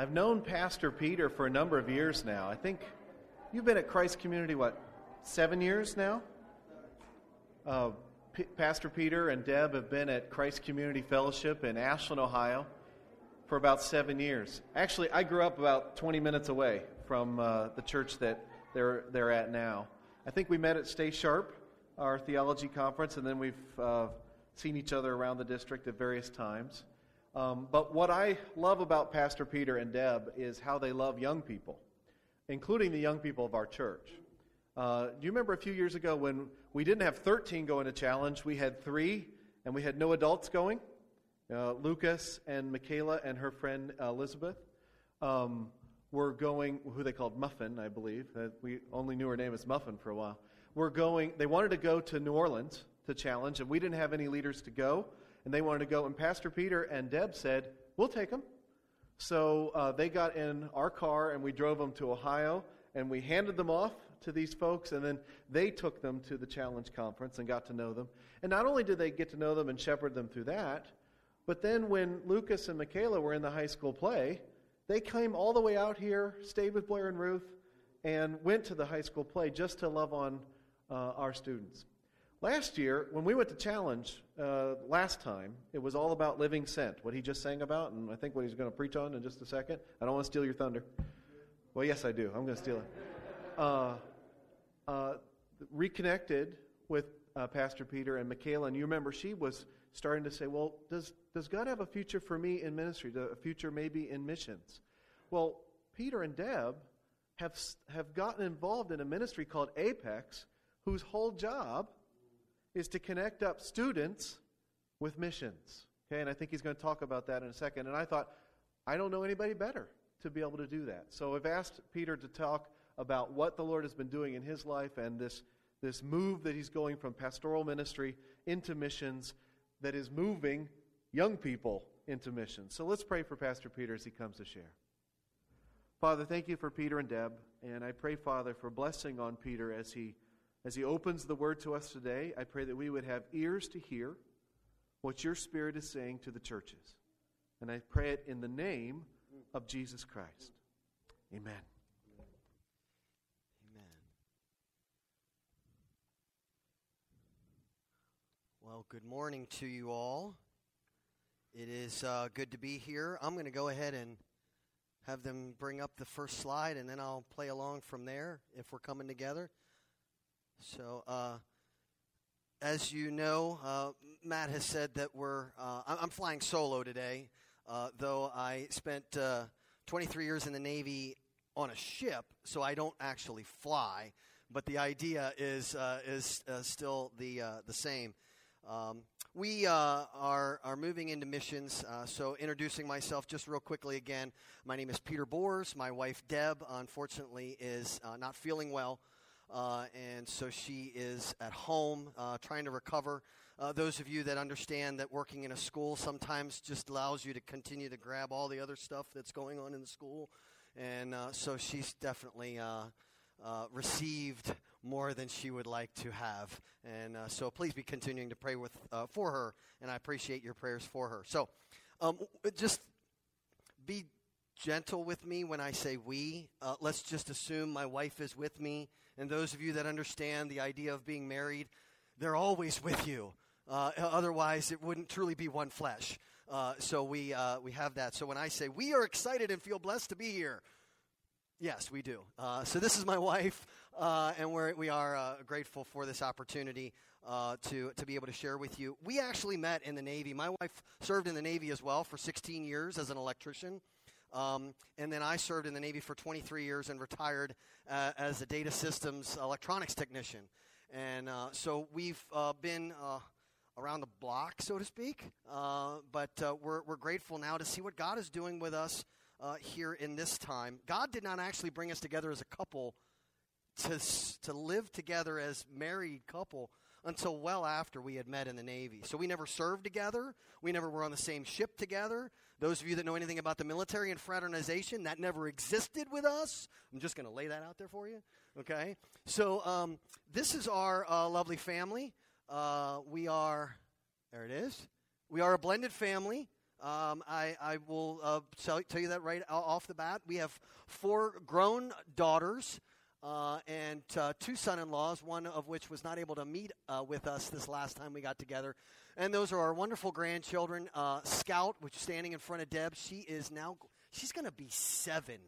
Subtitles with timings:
[0.00, 2.48] I've known Pastor Peter for a number of years now.
[2.48, 2.78] I think
[3.52, 4.80] you've been at Christ Community, what,
[5.24, 6.22] seven years now?
[7.66, 7.90] Uh,
[8.32, 12.64] P- Pastor Peter and Deb have been at Christ Community Fellowship in Ashland, Ohio
[13.48, 14.62] for about seven years.
[14.76, 19.32] Actually, I grew up about 20 minutes away from uh, the church that they're, they're
[19.32, 19.88] at now.
[20.24, 21.56] I think we met at Stay Sharp,
[21.98, 24.06] our theology conference, and then we've uh,
[24.54, 26.84] seen each other around the district at various times.
[27.34, 31.42] Um, but what I love about Pastor Peter and Deb is how they love young
[31.42, 31.78] people,
[32.48, 34.10] including the young people of our church.
[34.76, 37.92] Uh, do you remember a few years ago when we didn't have 13 going to
[37.92, 38.44] challenge?
[38.44, 39.26] We had three,
[39.64, 40.80] and we had no adults going?
[41.52, 44.56] Uh, Lucas and Michaela and her friend Elizabeth
[45.22, 45.68] um,
[46.12, 48.26] were going, who they called Muffin, I believe.
[48.36, 50.38] Uh, we only knew her name as Muffin for a while.
[50.74, 54.12] We're going, they wanted to go to New Orleans to challenge, and we didn't have
[54.12, 55.06] any leaders to go,
[55.44, 56.06] and they wanted to go.
[56.06, 58.42] And Pastor Peter and Deb said, We'll take them.
[59.18, 63.20] So uh, they got in our car, and we drove them to Ohio, and we
[63.20, 65.18] handed them off to these folks, and then
[65.50, 68.08] they took them to the challenge conference and got to know them.
[68.42, 70.86] And not only did they get to know them and shepherd them through that,
[71.46, 74.40] but then when Lucas and Michaela were in the high school play,
[74.86, 77.48] they came all the way out here, stayed with Blair and Ruth,
[78.04, 80.40] and went to the high school play just to love on
[80.90, 81.86] uh, our students.
[82.40, 86.68] Last year, when we went to Challenge uh, last time, it was all about living
[86.68, 89.14] sent, what he just sang about, and I think what he's going to preach on
[89.14, 89.80] in just a second.
[90.00, 90.84] I don't want to steal your thunder.
[91.74, 92.30] Well, yes, I do.
[92.36, 92.84] I'm going to steal it.
[93.58, 93.94] Uh,
[94.86, 95.14] uh,
[95.72, 100.46] reconnected with uh, Pastor Peter and Michaela, and you remember she was starting to say,
[100.46, 104.24] well, does, does God have a future for me in ministry, a future maybe in
[104.24, 104.80] missions?
[105.32, 105.62] Well,
[105.96, 106.76] Peter and Deb
[107.40, 107.58] have,
[107.92, 110.46] have gotten involved in a ministry called Apex,
[110.84, 111.88] whose whole job
[112.78, 114.38] is to connect up students
[115.00, 115.86] with missions.
[116.10, 117.86] Okay, and I think he's going to talk about that in a second.
[117.86, 118.28] And I thought,
[118.86, 119.88] I don't know anybody better
[120.22, 121.06] to be able to do that.
[121.10, 124.64] So I've asked Peter to talk about what the Lord has been doing in his
[124.64, 125.42] life and this,
[125.82, 128.14] this move that he's going from pastoral ministry
[128.46, 129.34] into missions
[129.80, 130.68] that is moving
[131.12, 132.74] young people into missions.
[132.74, 134.72] So let's pray for Pastor Peter as he comes to share.
[136.00, 139.72] Father, thank you for Peter and Deb, and I pray, Father, for blessing on Peter
[139.72, 140.14] as he
[140.68, 142.34] as he opens the word to us today.
[142.36, 144.18] I pray that we would have ears to hear
[145.00, 146.94] what your Spirit is saying to the churches.
[147.62, 149.06] And I pray it in the name
[149.54, 150.52] of Jesus Christ.
[151.34, 151.54] Amen.
[152.18, 152.26] Amen.
[158.62, 160.34] Well, good morning to you all.
[161.54, 163.18] It is uh, good to be here.
[163.22, 164.18] I'm going to go ahead and
[165.06, 168.70] have them bring up the first slide, and then I'll play along from there if
[168.70, 169.48] we're coming together.
[170.60, 171.38] So, uh,
[172.60, 173.90] as you know, uh,
[174.24, 175.46] Matt has said that we're.
[175.58, 177.28] Uh, I'm flying solo today,
[177.68, 179.44] uh, though I spent uh,
[179.86, 181.16] 23 years in the Navy
[181.56, 184.12] on a ship, so I don't actually fly.
[184.50, 185.76] But the idea is
[186.06, 188.14] is still the the same.
[188.68, 189.02] Um,
[189.34, 194.32] we uh, are, are moving into missions, uh, so introducing myself just real quickly again.
[194.64, 195.76] My name is Peter Bors.
[195.76, 198.98] My wife, Deb, unfortunately, is uh, not feeling well,
[199.52, 203.22] uh, and so she is at home uh, trying to recover.
[203.58, 207.34] Uh, those of you that understand that working in a school sometimes just allows you
[207.34, 210.30] to continue to grab all the other stuff that's going on in the school,
[210.76, 212.60] and so she's definitely
[213.72, 216.60] received more than she would like to have.
[216.84, 220.44] And uh, so please be continuing to pray with, uh, for her, and I appreciate
[220.44, 221.22] your prayers for her.
[221.26, 221.48] So
[222.00, 222.18] um,
[222.56, 222.80] just
[223.86, 224.04] be
[224.56, 226.48] gentle with me when I say we.
[226.62, 228.88] Uh, let's just assume my wife is with me.
[229.18, 231.68] And those of you that understand the idea of being married,
[232.18, 233.32] they're always with you.
[233.68, 236.18] Uh, otherwise, it wouldn't truly be one flesh.
[236.50, 238.14] Uh, so we, uh, we have that.
[238.14, 240.62] So when I say we are excited and feel blessed to be here,
[241.60, 242.20] Yes, we do.
[242.38, 243.66] Uh, so this is my wife,
[243.98, 246.92] uh, and we're, we are uh, grateful for this opportunity
[247.62, 248.96] to, to be able to share with you.
[249.04, 250.32] We actually met in the Navy.
[250.32, 253.80] My wife served in the Navy as well for 16 years as an electrician.
[254.32, 257.54] Um, and then I served in the Navy for 23 years and retired
[257.90, 260.40] uh, as a data systems electronics technician.
[260.92, 262.24] And uh, so we've
[262.62, 262.92] been
[263.76, 265.24] around the block, so to speak.
[265.46, 266.30] but
[266.62, 269.04] we're, we're grateful now to see what God is doing with us
[269.40, 270.80] uh, here in this time.
[270.86, 272.94] God did not actually bring us together as a couple
[273.84, 274.00] to,
[274.42, 276.70] to live together as married couple
[277.04, 279.02] until well after we had met in the Navy.
[279.04, 280.34] So we never served together.
[280.62, 282.30] We never were on the same ship together.
[282.60, 286.24] Those of you that know anything about the military and fraternization, that never existed with
[286.24, 286.68] us.
[286.92, 288.18] I'm just going to lay that out there for you.
[288.58, 288.96] Okay?
[289.26, 289.98] So um,
[290.32, 292.14] this is our uh, lovely family.
[292.48, 293.76] Uh, we are,
[294.32, 294.88] there it is.
[295.30, 296.48] We are a blended family.
[296.80, 300.22] Um, I, I will uh, tell, tell you that right off the bat.
[300.26, 302.80] We have four grown daughters
[303.22, 306.72] uh, and uh, two son in laws, one of which was not able to meet
[306.88, 308.74] uh, with us this last time we got together.
[309.20, 310.88] And those are our wonderful grandchildren.
[310.94, 313.76] Uh, Scout, which is standing in front of Deb, she is now,
[314.12, 315.38] she's going to be seven.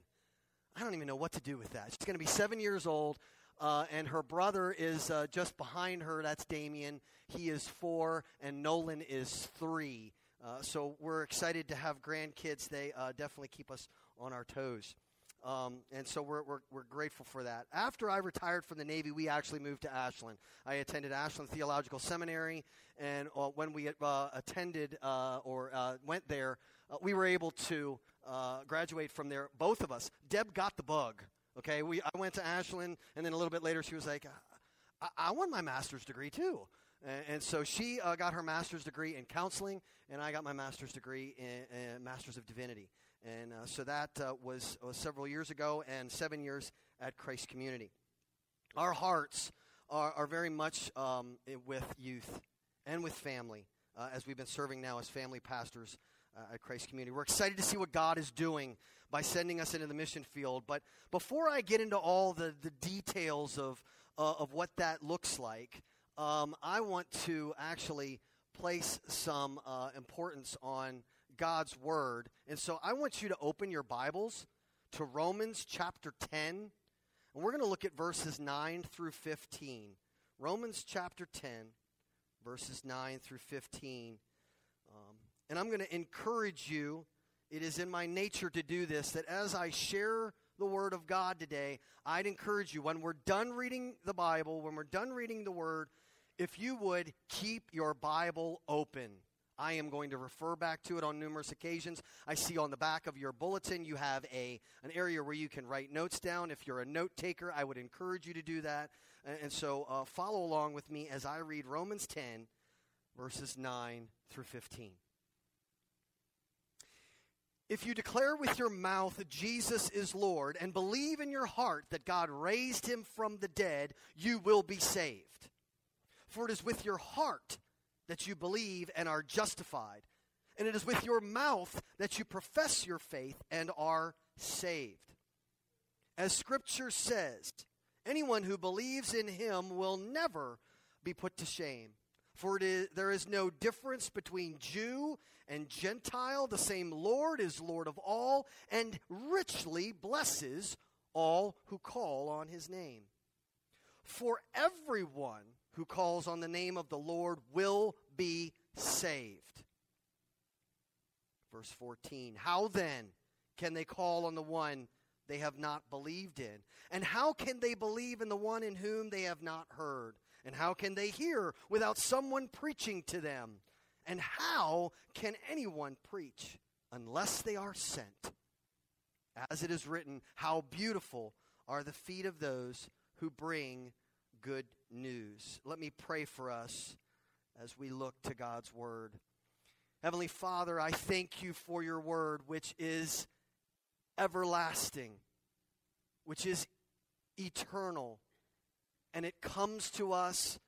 [0.77, 1.87] I don't even know what to do with that.
[1.91, 3.17] She's going to be seven years old.
[3.61, 6.21] Uh, and her brother is uh, just behind her.
[6.21, 7.01] That's Damien.
[7.29, 10.15] He is four, and Nolan is three.
[10.45, 12.69] Uh, so we're excited to have grandkids.
[12.69, 13.87] They uh, definitely keep us
[14.19, 14.97] on our toes.
[15.43, 17.67] Um, and so we're, we're, we're grateful for that.
[17.73, 20.39] After I retired from the Navy, we actually moved to Ashland.
[20.67, 22.65] I attended Ashland Theological Seminary,
[22.99, 26.59] and uh, when we uh, attended uh, or uh, went there,
[26.91, 27.99] uh, we were able to
[28.29, 30.11] uh, graduate from there, both of us.
[30.29, 31.23] Deb got the bug.
[31.59, 34.27] Okay, we, I went to Ashland, and then a little bit later, she was like,
[35.01, 36.67] I, I want my master's degree too.
[37.29, 41.35] And, so she got her master's degree in counseling, and I got my master's degree
[41.39, 42.91] in, in Master's of Divinity.
[43.25, 47.49] And uh, so that uh, was, was, several years ago and seven years at Christ
[47.49, 47.91] Community.
[48.77, 49.53] Our hearts
[49.91, 51.37] are, are very much um,
[51.67, 52.41] with youth
[52.87, 55.99] and with family uh, as we've been serving now as family pastors
[56.37, 57.11] uh, at Christ Community.
[57.11, 58.77] We're excited to see what God is doing
[59.11, 60.65] by sending us into the mission field.
[60.67, 63.83] But before I get into all the, the details of,
[64.17, 65.83] uh, of what that looks like,
[66.17, 68.21] um, I want to actually
[68.59, 71.03] place some uh, importance on
[71.41, 72.29] God's Word.
[72.47, 74.47] And so I want you to open your Bibles
[74.93, 76.71] to Romans chapter 10.
[77.35, 79.93] And we're going to look at verses 9 through 15.
[80.39, 81.51] Romans chapter 10,
[82.45, 84.19] verses 9 through 15.
[84.91, 85.17] Um,
[85.49, 87.07] and I'm going to encourage you,
[87.51, 91.07] it is in my nature to do this, that as I share the Word of
[91.07, 95.45] God today, I'd encourage you, when we're done reading the Bible, when we're done reading
[95.45, 95.89] the Word,
[96.39, 99.11] if you would keep your Bible open.
[99.61, 102.03] I am going to refer back to it on numerous occasions.
[102.27, 105.51] I see on the back of your bulletin you have a an area where you
[105.51, 106.51] can write notes down.
[106.51, 108.91] If you're a note taker, I would encourage you to do that.
[109.43, 112.47] And, so uh, follow along with me as I read Romans 10,
[113.19, 114.93] verses 9 through 15.
[117.69, 122.07] If you declare with your mouth Jesus is Lord and believe in your heart that
[122.07, 125.49] God raised him from the dead, you will be saved.
[126.29, 127.59] For it is with your heart
[128.11, 130.03] that you believe and are justified.
[130.59, 135.15] And it is with your mouth that you profess your faith and are saved.
[136.19, 137.53] As Scripture says,
[138.05, 140.59] anyone who believes in him will never
[141.05, 141.91] be put to shame.
[142.35, 145.17] For there is no difference between Jew
[145.47, 146.49] and Gentile.
[146.49, 150.77] The same Lord is Lord of all and richly blesses
[151.13, 153.03] all who call on his name.
[154.03, 155.45] For everyone
[155.81, 159.65] who calls on the name of the Lord will be saved.
[161.51, 163.07] Verse 14 How then
[163.57, 164.89] can they call on the one
[165.27, 166.59] they have not believed in?
[166.91, 170.17] And how can they believe in the one in whom they have not heard?
[170.45, 173.61] And how can they hear without someone preaching to them?
[174.05, 176.59] And how can anyone preach
[176.93, 178.33] unless they are sent?
[179.51, 181.33] As it is written, How beautiful
[181.67, 182.91] are the feet of those
[183.21, 183.93] who bring
[184.43, 185.61] good news.
[185.65, 186.97] Let me pray for us
[187.63, 189.15] as we look to God's word.
[190.03, 193.27] Heavenly Father, I thank you for your word, which is
[194.19, 195.13] everlasting,
[196.25, 196.67] which is
[197.39, 198.19] eternal,
[199.13, 200.59] and it comes to us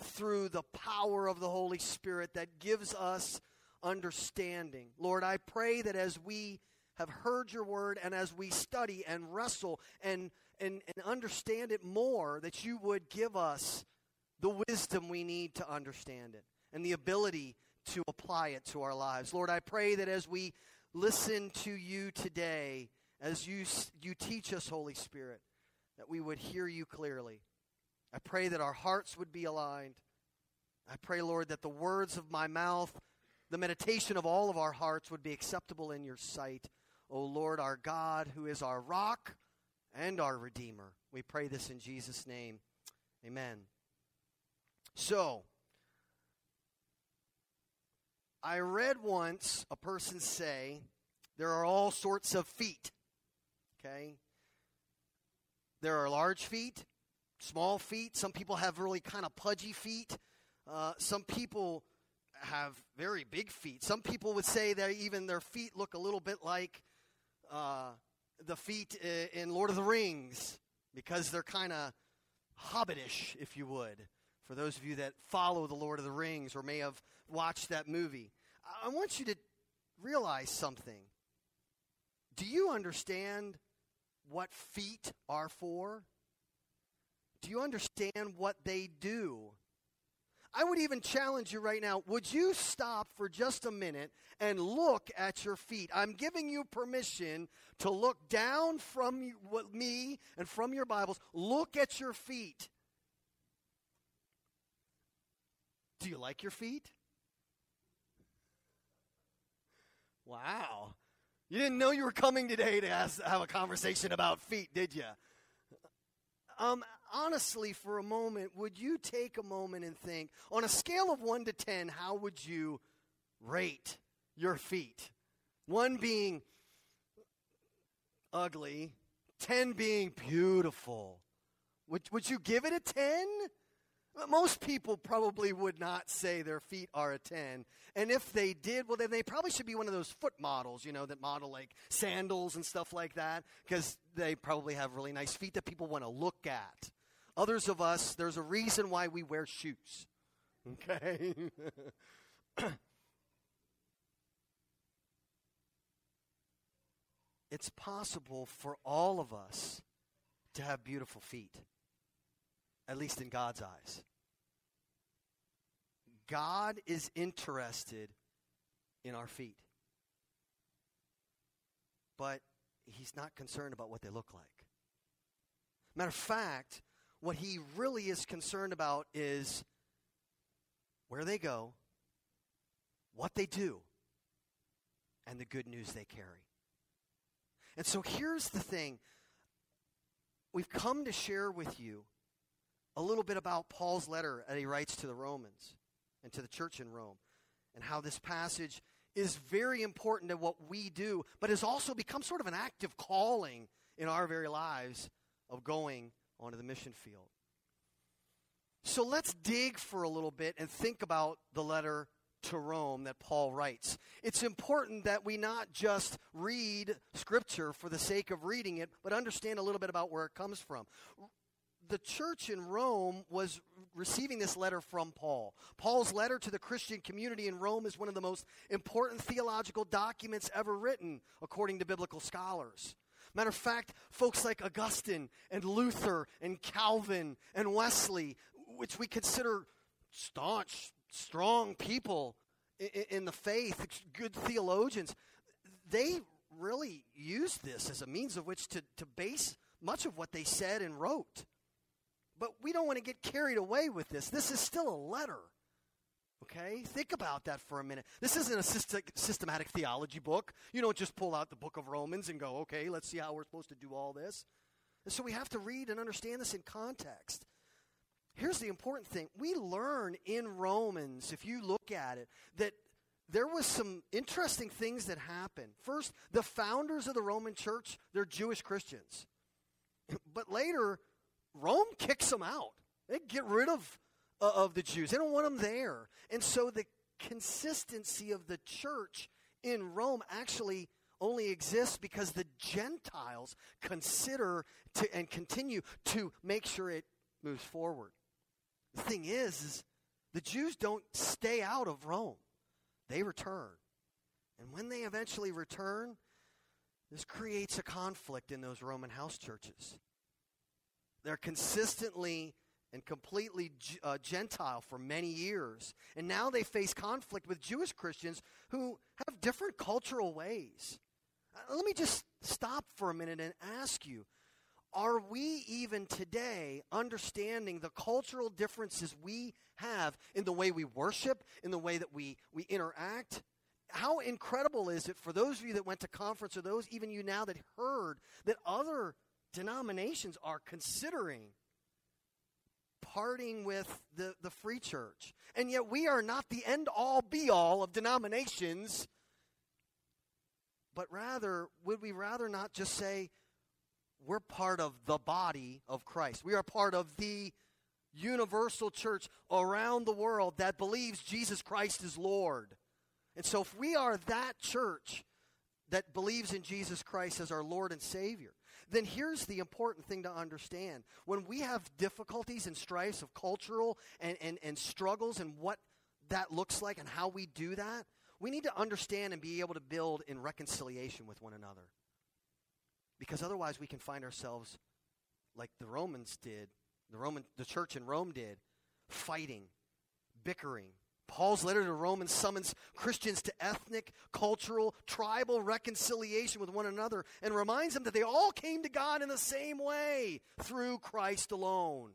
[0.00, 3.40] through the power of the Holy Spirit that gives us
[3.82, 4.88] understanding.
[4.98, 6.60] Lord, I pray that as we
[6.96, 10.30] have heard your word and as we study and wrestle and
[10.62, 13.84] and, and understand it more, that you would give us
[14.40, 18.94] the wisdom we need to understand it and the ability to apply it to our
[18.94, 19.34] lives.
[19.34, 20.52] Lord, I pray that as we
[20.94, 22.90] listen to you today,
[23.20, 23.64] as you,
[24.00, 25.40] you teach us, Holy Spirit,
[25.98, 27.40] that we would hear you clearly.
[28.14, 29.94] I pray that our hearts would be aligned.
[30.90, 32.92] I pray, Lord, that the words of my mouth,
[33.50, 36.66] the meditation of all of our hearts would be acceptable in your sight.
[37.10, 39.34] O Lord, our God, who is our rock
[39.94, 40.92] and our Redeemer.
[41.12, 42.60] We pray this in Jesus' name.
[43.26, 43.58] Amen.
[44.94, 45.42] So,
[48.42, 50.80] I read once a person say
[51.38, 52.90] there are all sorts of feet.
[53.78, 54.16] Okay?
[55.80, 56.84] There are large feet,
[57.38, 58.16] small feet.
[58.16, 60.16] Some people have really kind of pudgy feet.
[60.70, 61.82] Uh, some people
[62.40, 63.82] have very big feet.
[63.82, 66.82] Some people would say that even their feet look a little bit like
[67.50, 67.90] uh,
[68.46, 69.08] the feet uh,
[69.38, 70.58] in Lord of the Rings
[70.94, 71.92] because they're kind of
[72.70, 73.96] hobbitish, if you would,
[74.46, 77.68] for those of you that follow the Lord of the Rings or may have watched
[77.70, 78.32] that movie.
[78.84, 79.36] I want you to
[80.02, 81.00] realize something.
[82.36, 83.56] Do you understand
[84.28, 86.04] what feet are for?
[87.42, 89.50] Do you understand what they do?
[90.54, 94.60] I would even challenge you right now would you stop for just a minute and
[94.60, 95.90] look at your feet?
[95.94, 99.32] I'm giving you permission to look down from
[99.72, 101.18] me and from your Bibles.
[101.32, 102.68] Look at your feet.
[106.00, 106.90] Do you like your feet?
[110.26, 110.94] Wow.
[111.48, 114.94] You didn't know you were coming today to ask, have a conversation about feet, did
[114.94, 115.04] you?
[116.58, 121.12] Um, honestly, for a moment, would you take a moment and think, on a scale
[121.12, 122.80] of 1 to 10, how would you
[123.40, 123.98] rate
[124.36, 125.10] your feet?
[125.66, 126.42] 1 being
[128.32, 128.92] ugly,
[129.40, 131.20] 10 being beautiful.
[131.88, 133.26] Would, would you give it a 10?
[134.28, 137.64] Most people probably would not say their feet are a 10.
[137.96, 140.84] And if they did, well, then they probably should be one of those foot models,
[140.84, 145.12] you know, that model like sandals and stuff like that, because they probably have really
[145.12, 146.90] nice feet that people want to look at.
[147.36, 150.06] Others of us, there's a reason why we wear shoes.
[150.72, 151.34] Okay?
[157.50, 159.80] it's possible for all of us
[160.54, 161.56] to have beautiful feet
[162.88, 164.02] at least in God's eyes.
[166.28, 168.10] God is interested
[169.04, 169.56] in our feet.
[172.18, 172.40] But
[172.86, 174.66] he's not concerned about what they look like.
[175.96, 176.82] Matter of fact,
[177.22, 179.64] what he really is concerned about is
[181.08, 181.72] where they go,
[183.14, 183.80] what they do,
[185.26, 186.44] and the good news they carry.
[187.76, 188.98] And so here's the thing
[190.52, 192.04] we've come to share with you
[192.96, 195.76] a little bit about Paul's letter that he writes to the Romans
[196.24, 197.16] and to the church in Rome,
[197.74, 198.82] and how this passage
[199.14, 202.96] is very important to what we do, but has also become sort of an active
[202.96, 205.08] calling in our very lives
[205.48, 206.10] of going
[206.42, 207.28] onto the mission field.
[208.84, 212.08] So let's dig for a little bit and think about the letter
[212.44, 213.96] to Rome that Paul writes.
[214.24, 219.12] It's important that we not just read Scripture for the sake of reading it, but
[219.12, 220.86] understand a little bit about where it comes from
[221.88, 223.60] the church in Rome was
[223.94, 225.54] receiving this letter from Paul.
[225.76, 229.84] Paul's letter to the Christian community in Rome is one of the most important theological
[229.84, 232.94] documents ever written, according to biblical scholars.
[233.34, 238.36] Matter of fact, folks like Augustine and Luther and Calvin and Wesley,
[238.76, 239.66] which we consider
[240.10, 242.36] staunch, strong people
[243.10, 245.14] in the faith, good theologians,
[245.88, 246.20] they
[246.58, 250.44] really used this as a means of which to, to base much of what they
[250.44, 251.44] said and wrote.
[252.38, 254.28] But we don't want to get carried away with this.
[254.28, 255.38] This is still a letter.
[256.42, 256.82] Okay?
[256.84, 258.04] Think about that for a minute.
[258.20, 258.62] This isn't a
[259.14, 260.52] systematic theology book.
[260.72, 263.32] You don't just pull out the book of Romans and go, okay, let's see how
[263.32, 264.44] we're supposed to do all this.
[265.04, 267.44] And so we have to read and understand this in context.
[268.34, 272.72] Here's the important thing we learn in Romans, if you look at it, that
[273.28, 275.72] there was some interesting things that happened.
[275.82, 279.26] First, the founders of the Roman church, they're Jewish Christians.
[280.34, 280.98] But later,
[281.54, 282.72] Rome kicks them out.
[283.08, 283.98] They get rid of,
[284.42, 285.12] Uh, of the Jews.
[285.12, 286.08] They don't want them there.
[286.28, 286.84] And so the
[287.20, 289.30] consistency of the church
[289.62, 290.88] in Rome actually
[291.20, 297.04] only exists because the Gentiles consider to, and continue to make sure it
[297.44, 298.10] moves forward.
[298.96, 299.84] The thing is, is
[300.34, 302.34] the Jews don't stay out of Rome.
[303.08, 303.68] They return.
[304.58, 306.16] And when they eventually return,
[307.12, 309.98] this creates a conflict in those Roman house churches.
[311.24, 312.54] They're consistently
[312.92, 313.72] and completely
[314.02, 315.94] uh, Gentile for many years.
[316.16, 320.98] And now they face conflict with Jewish Christians who have different cultural ways.
[321.56, 324.26] Uh, let me just stop for a minute and ask you
[324.94, 331.44] are we even today understanding the cultural differences we have in the way we worship,
[331.64, 333.42] in the way that we, we interact?
[333.88, 337.10] How incredible is it for those of you that went to conference or those even
[337.10, 339.14] you now that heard that other
[339.52, 341.42] denominations are considering
[343.12, 345.34] parting with the, the free church.
[345.54, 349.08] And yet we are not the end all be all of denominations,
[350.94, 353.30] but rather, would we rather not just say,
[354.24, 356.44] we're part of the body of Christ?
[356.44, 357.52] We are part of the
[358.14, 362.74] universal church around the world that believes Jesus Christ is Lord.
[363.36, 365.24] And so, if we are that church
[365.90, 368.52] that believes in Jesus Christ as our Lord and Savior,
[368.92, 371.04] then here's the important thing to understand.
[371.24, 375.78] When we have difficulties and strifes of cultural and, and, and struggles and what
[376.28, 378.06] that looks like and how we do that,
[378.38, 381.88] we need to understand and be able to build in reconciliation with one another.
[383.18, 384.78] Because otherwise we can find ourselves
[385.56, 386.68] like the Romans did,
[387.10, 388.58] the Roman the church in Rome did,
[389.08, 389.64] fighting,
[390.44, 390.88] bickering.
[391.32, 397.54] Paul's letter to Romans summons Christians to ethnic, cultural, tribal reconciliation with one another and
[397.54, 402.10] reminds them that they all came to God in the same way through Christ alone.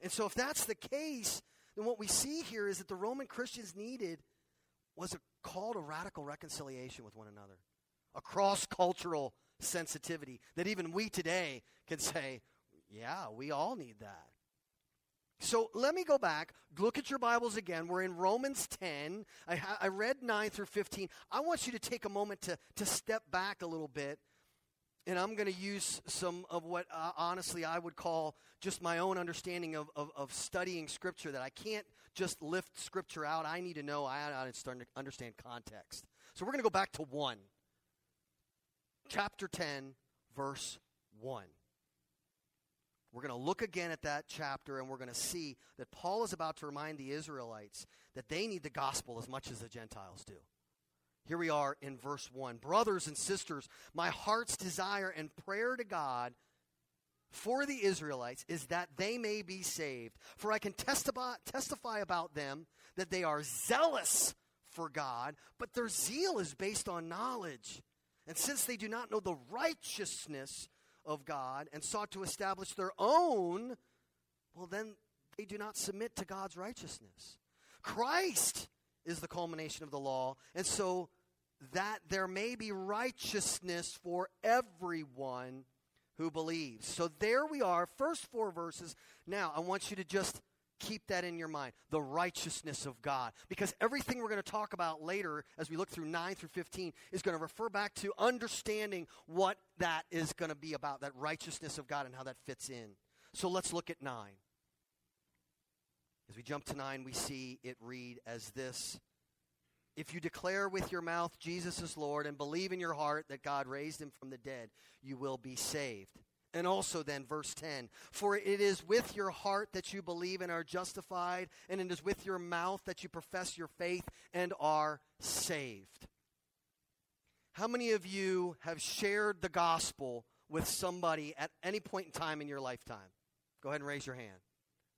[0.00, 1.42] And so, if that's the case,
[1.76, 4.20] then what we see here is that the Roman Christians needed
[4.96, 7.58] was a call to radical reconciliation with one another,
[8.14, 12.40] a cross cultural sensitivity that even we today can say,
[12.88, 14.28] yeah, we all need that.
[15.38, 16.52] So let me go back.
[16.78, 17.88] Look at your Bibles again.
[17.88, 19.24] We're in Romans 10.
[19.46, 21.08] I, I read 9 through 15.
[21.30, 24.18] I want you to take a moment to, to step back a little bit.
[25.06, 28.98] And I'm going to use some of what, uh, honestly, I would call just my
[28.98, 33.46] own understanding of, of, of, studying Scripture, that I can't just lift Scripture out.
[33.46, 36.06] I need to know, I, I start to understand context.
[36.34, 37.36] So we're going to go back to 1.
[39.08, 39.92] Chapter 10,
[40.34, 40.78] verse
[41.20, 41.44] 1.
[43.16, 46.22] We're going to look again at that chapter and we're going to see that Paul
[46.22, 49.70] is about to remind the Israelites that they need the gospel as much as the
[49.70, 50.34] Gentiles do.
[51.24, 52.58] Here we are in verse 1.
[52.58, 56.34] Brothers and sisters, my heart's desire and prayer to God
[57.30, 60.18] for the Israelites is that they may be saved.
[60.36, 62.66] For I can testify, testify about them
[62.98, 64.34] that they are zealous
[64.68, 67.80] for God, but their zeal is based on knowledge.
[68.26, 70.68] And since they do not know the righteousness
[71.06, 73.76] of God and sought to establish their own,
[74.54, 74.96] well, then
[75.38, 77.38] they do not submit to God's righteousness.
[77.82, 78.68] Christ
[79.04, 81.08] is the culmination of the law, and so
[81.72, 85.64] that there may be righteousness for everyone
[86.18, 86.86] who believes.
[86.88, 88.96] So there we are, first four verses.
[89.26, 90.40] Now, I want you to just
[90.78, 93.32] keep that in your mind the righteousness of God.
[93.48, 96.92] Because everything we're going to talk about later as we look through 9 through 15
[97.12, 101.12] is going to refer back to understanding what that is going to be about, that
[101.14, 102.96] righteousness of God and how that fits in.
[103.34, 104.12] So let's look at 9.
[106.28, 108.98] As we jump to 9, we see it read as this
[109.96, 113.42] If you declare with your mouth Jesus is Lord and believe in your heart that
[113.42, 114.70] God raised him from the dead,
[115.02, 116.18] you will be saved.
[116.54, 120.50] And also, then, verse 10 For it is with your heart that you believe and
[120.50, 125.00] are justified, and it is with your mouth that you profess your faith and are
[125.20, 126.06] saved.
[127.52, 132.40] How many of you have shared the gospel with somebody at any point in time
[132.40, 133.10] in your lifetime?
[133.62, 134.40] Go ahead and raise your hand.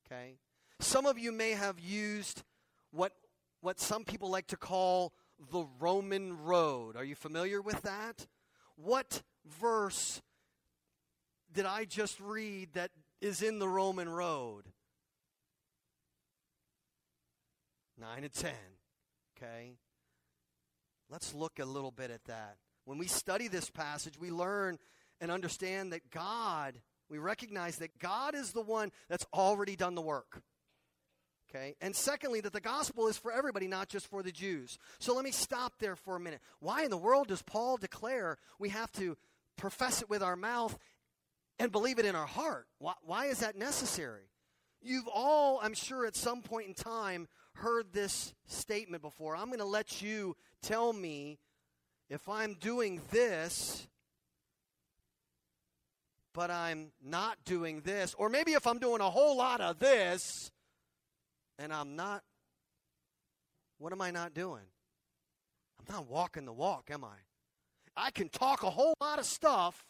[0.07, 0.39] Okay?
[0.81, 2.43] Some of you may have used
[2.91, 3.13] what,
[3.61, 5.13] what some people like to call
[5.53, 6.97] the Roman road.
[6.97, 8.27] Are you familiar with that?
[8.77, 9.23] What
[9.61, 10.21] verse
[11.53, 14.65] did I just read that is in the Roman road?
[17.99, 18.53] 9 and 10.
[19.37, 19.73] Okay?
[21.11, 22.57] Let's look a little bit at that.
[22.85, 24.79] When we study this passage, we learn
[25.21, 30.03] and understand that God, we recognize that God is the one that's already done the
[30.03, 30.43] work.
[31.51, 31.77] Okay?
[31.81, 34.79] And secondly, that the gospel is for everybody, not just for the Jews.
[34.99, 36.41] So let me stop there for a minute.
[36.61, 39.17] Why in the world does Paul declare we have to
[39.57, 40.79] profess it with our mouth
[41.59, 42.67] and believe it in our heart.
[42.79, 44.31] Why, why is that necessary?
[44.81, 49.37] You've all, I'm sure, at some point in time heard this statement before.
[49.37, 51.39] I'm going to let you tell me
[52.09, 53.87] if I'm doing this,
[56.33, 60.51] but I'm not doing this, or maybe if I'm doing a whole lot of this
[61.59, 62.23] and I'm not,
[63.79, 64.63] what am I not doing?
[65.81, 67.17] I'm not walking the walk, am I?
[67.97, 69.85] I can talk a whole lot of stuff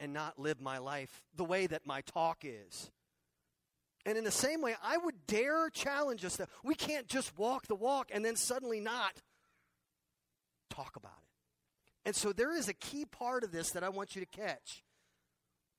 [0.00, 2.90] and not live my life the way that my talk is.
[4.06, 7.66] And in the same way, I would dare challenge us that we can't just walk
[7.66, 9.12] the walk and then suddenly not
[10.68, 12.08] talk about it.
[12.08, 14.82] And so there is a key part of this that I want you to catch.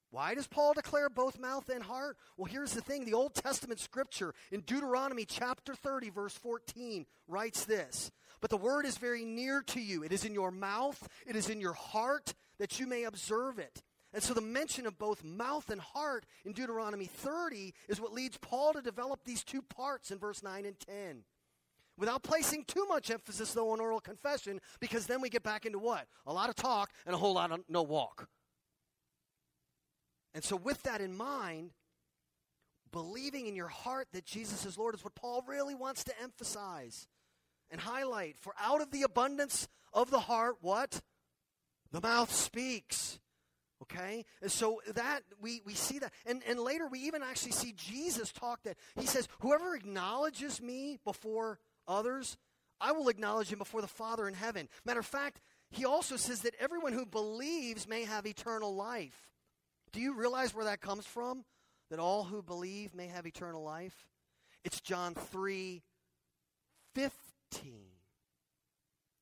[0.10, 2.18] Why does Paul declare both mouth and heart?
[2.38, 7.66] Well, here's the thing the Old Testament scripture in Deuteronomy chapter 30, verse 14, writes
[7.66, 11.36] this But the word is very near to you, it is in your mouth, it
[11.36, 13.84] is in your heart, that you may observe it.
[14.16, 18.38] And so the mention of both mouth and heart in Deuteronomy 30 is what leads
[18.38, 21.26] Paul to develop these two parts in verse 9 and 10.
[21.98, 25.80] Without placing too much emphasis, though, on oral confession, because then we get back into
[25.80, 26.08] what?
[26.26, 28.30] A lot of talk and a whole lot of no walk.
[30.34, 31.72] And so, with that in mind,
[32.94, 37.08] believing in your heart that Jesus is Lord is what Paul really wants to emphasize
[37.70, 38.38] and highlight.
[38.40, 41.02] For out of the abundance of the heart, what?
[41.92, 43.20] The mouth speaks.
[43.92, 44.26] Okay?
[44.42, 46.12] And so that we, we see that.
[46.26, 50.98] And, and later we even actually see Jesus talk that he says, Whoever acknowledges me
[51.04, 52.38] before others,
[52.82, 54.68] I will acknowledge him before the Father in heaven.
[54.86, 59.30] Matter of fact, he also says that everyone who believes may have eternal life.
[59.92, 61.46] Do you realize where that comes from?
[61.90, 64.08] That all who believe may have eternal life?
[64.64, 65.84] It's John 3
[66.96, 67.74] 15.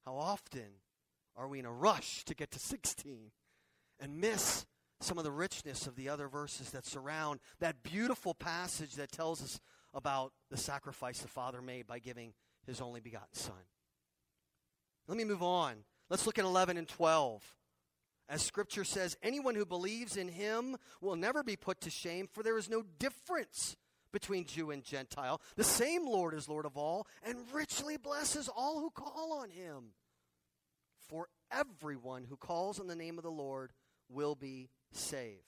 [0.06, 0.80] How often
[1.36, 3.32] are we in a rush to get to 16
[4.00, 4.66] and miss
[5.00, 9.42] some of the richness of the other verses that surround that beautiful passage that tells
[9.42, 9.60] us
[9.94, 12.34] about the sacrifice the Father made by giving
[12.66, 13.56] his only begotten Son?
[15.08, 15.84] Let me move on.
[16.10, 17.44] Let's look at 11 and 12.
[18.30, 22.42] As Scripture says, anyone who believes in him will never be put to shame, for
[22.42, 23.76] there is no difference
[24.14, 25.42] between Jew and Gentile.
[25.58, 29.94] The same Lord is Lord of all, and richly blesses all who call on him.
[31.10, 33.74] For everyone who calls on the name of the Lord
[34.10, 35.44] will be saved.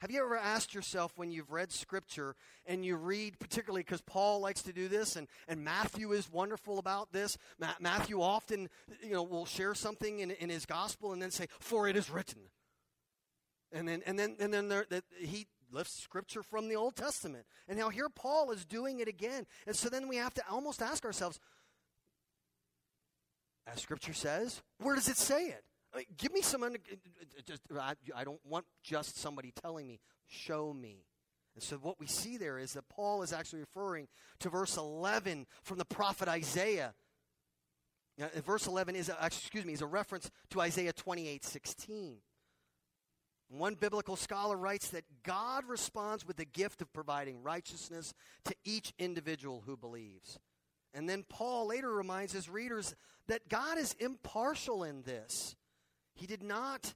[0.00, 2.36] Have you ever asked yourself when you've read Scripture
[2.66, 6.78] and you read, particularly because Paul likes to do this and, and Matthew is wonderful
[6.78, 7.36] about this?
[7.58, 8.68] Ma- Matthew often
[9.02, 12.10] you know, will share something in, in his gospel and then say, For it is
[12.10, 12.42] written.
[13.72, 17.44] And then, and then, and then there, that he lifts Scripture from the Old Testament.
[17.66, 19.46] And now here Paul is doing it again.
[19.66, 21.40] And so then we have to almost ask ourselves,
[23.66, 25.64] as Scripture says, where does it say it?
[26.16, 26.64] Give me some.
[27.46, 30.00] Just, I, I don't want just somebody telling me.
[30.26, 31.04] Show me.
[31.54, 34.06] And so what we see there is that Paul is actually referring
[34.40, 36.94] to verse 11 from the prophet Isaiah.
[38.16, 42.18] Now, verse 11 is, a, excuse me, is a reference to Isaiah 28, 16.
[43.48, 48.12] One biblical scholar writes that God responds with the gift of providing righteousness
[48.44, 50.38] to each individual who believes.
[50.92, 52.94] And then Paul later reminds his readers
[53.26, 55.56] that God is impartial in this.
[56.18, 56.94] He did not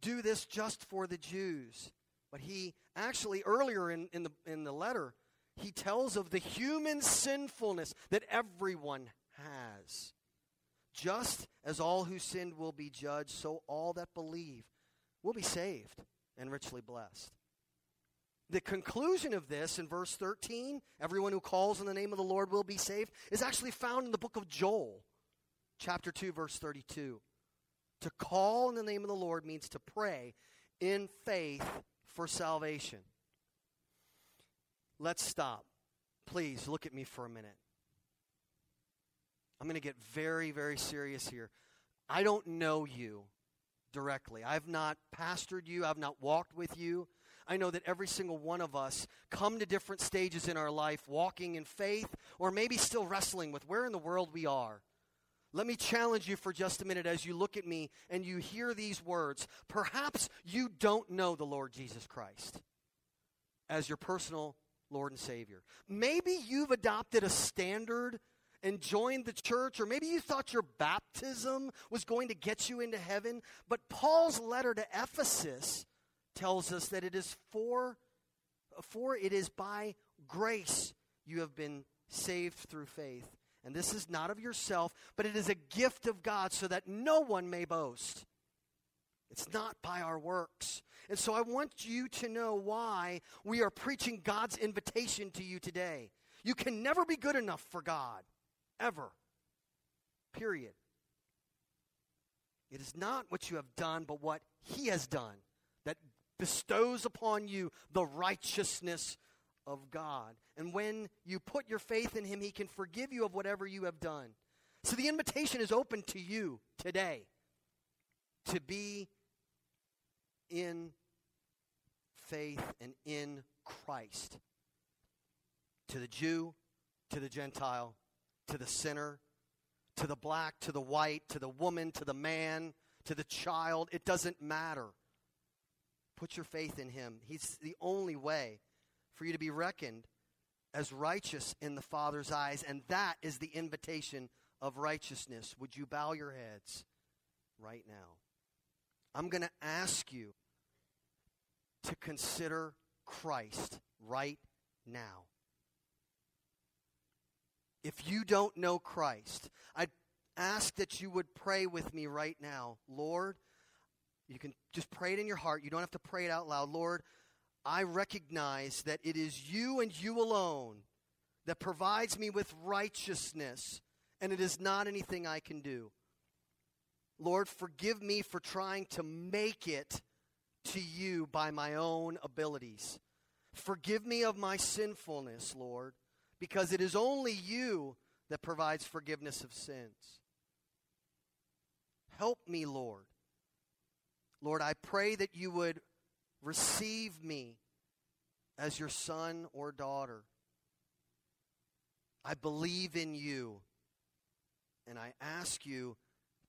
[0.00, 1.90] do this just for the Jews,
[2.30, 5.14] but he actually, earlier in, in, the, in the letter,
[5.56, 10.12] he tells of the human sinfulness that everyone has.
[10.94, 14.62] Just as all who sinned will be judged, so all that believe
[15.24, 15.96] will be saved
[16.38, 17.32] and richly blessed.
[18.48, 22.22] The conclusion of this in verse 13, everyone who calls on the name of the
[22.22, 25.02] Lord will be saved, is actually found in the book of Joel,
[25.80, 27.20] chapter 2, verse 32.
[28.06, 30.34] To call in the name of the Lord means to pray
[30.78, 31.68] in faith
[32.14, 33.00] for salvation.
[35.00, 35.64] Let's stop.
[36.24, 37.56] Please look at me for a minute.
[39.60, 41.50] I'm going to get very, very serious here.
[42.08, 43.24] I don't know you
[43.92, 44.44] directly.
[44.44, 47.08] I've not pastored you, I've not walked with you.
[47.48, 51.08] I know that every single one of us come to different stages in our life,
[51.08, 54.80] walking in faith, or maybe still wrestling with where in the world we are.
[55.56, 58.36] Let me challenge you for just a minute as you look at me and you
[58.36, 59.48] hear these words.
[59.68, 62.60] Perhaps you don't know the Lord Jesus Christ
[63.70, 64.54] as your personal
[64.90, 65.62] Lord and Savior.
[65.88, 68.20] Maybe you've adopted a standard
[68.62, 72.80] and joined the church, or maybe you thought your baptism was going to get you
[72.80, 73.40] into heaven.
[73.66, 75.86] But Paul's letter to Ephesus
[76.34, 77.96] tells us that it is for,
[78.82, 79.94] for it is by
[80.28, 80.92] grace
[81.24, 83.38] you have been saved through faith.
[83.66, 86.86] And this is not of yourself, but it is a gift of God so that
[86.86, 88.24] no one may boast.
[89.28, 90.82] It's not by our works.
[91.10, 95.58] And so I want you to know why we are preaching God's invitation to you
[95.58, 96.10] today.
[96.44, 98.22] You can never be good enough for God,
[98.78, 99.10] ever.
[100.32, 100.74] Period.
[102.70, 105.38] It is not what you have done, but what He has done
[105.84, 105.96] that
[106.38, 109.16] bestows upon you the righteousness
[109.66, 110.34] of God.
[110.56, 113.84] And when you put your faith in Him, He can forgive you of whatever you
[113.84, 114.30] have done.
[114.84, 117.26] So the invitation is open to you today
[118.46, 119.08] to be
[120.48, 120.92] in
[122.28, 124.38] faith and in Christ.
[125.88, 126.54] To the Jew,
[127.10, 127.94] to the Gentile,
[128.48, 129.18] to the sinner,
[129.96, 132.74] to the black, to the white, to the woman, to the man,
[133.04, 133.88] to the child.
[133.92, 134.88] It doesn't matter.
[136.16, 137.20] Put your faith in Him.
[137.26, 138.60] He's the only way
[139.16, 140.06] for you to be reckoned
[140.72, 144.28] as righteous in the Father's eyes, and that is the invitation
[144.60, 145.54] of righteousness.
[145.58, 146.84] Would you bow your heads
[147.58, 148.18] right now?
[149.14, 150.34] I'm going to ask you
[151.84, 152.74] to consider
[153.06, 154.38] Christ right
[154.86, 155.24] now.
[157.82, 159.86] If you don't know Christ, I
[160.36, 162.76] ask that you would pray with me right now.
[162.88, 163.36] Lord,
[164.28, 165.62] you can just pray it in your heart.
[165.62, 166.70] You don't have to pray it out loud.
[166.70, 167.02] Lord,
[167.66, 170.76] I recognize that it is you and you alone
[171.46, 173.80] that provides me with righteousness,
[174.20, 175.90] and it is not anything I can do.
[177.18, 180.00] Lord, forgive me for trying to make it
[180.66, 182.98] to you by my own abilities.
[183.54, 185.94] Forgive me of my sinfulness, Lord,
[186.38, 187.96] because it is only you
[188.28, 190.20] that provides forgiveness of sins.
[192.18, 193.06] Help me, Lord.
[194.42, 195.80] Lord, I pray that you would
[196.42, 197.56] receive me
[198.58, 200.22] as your son or daughter.
[202.24, 203.60] I believe in you,
[204.86, 205.96] and I ask you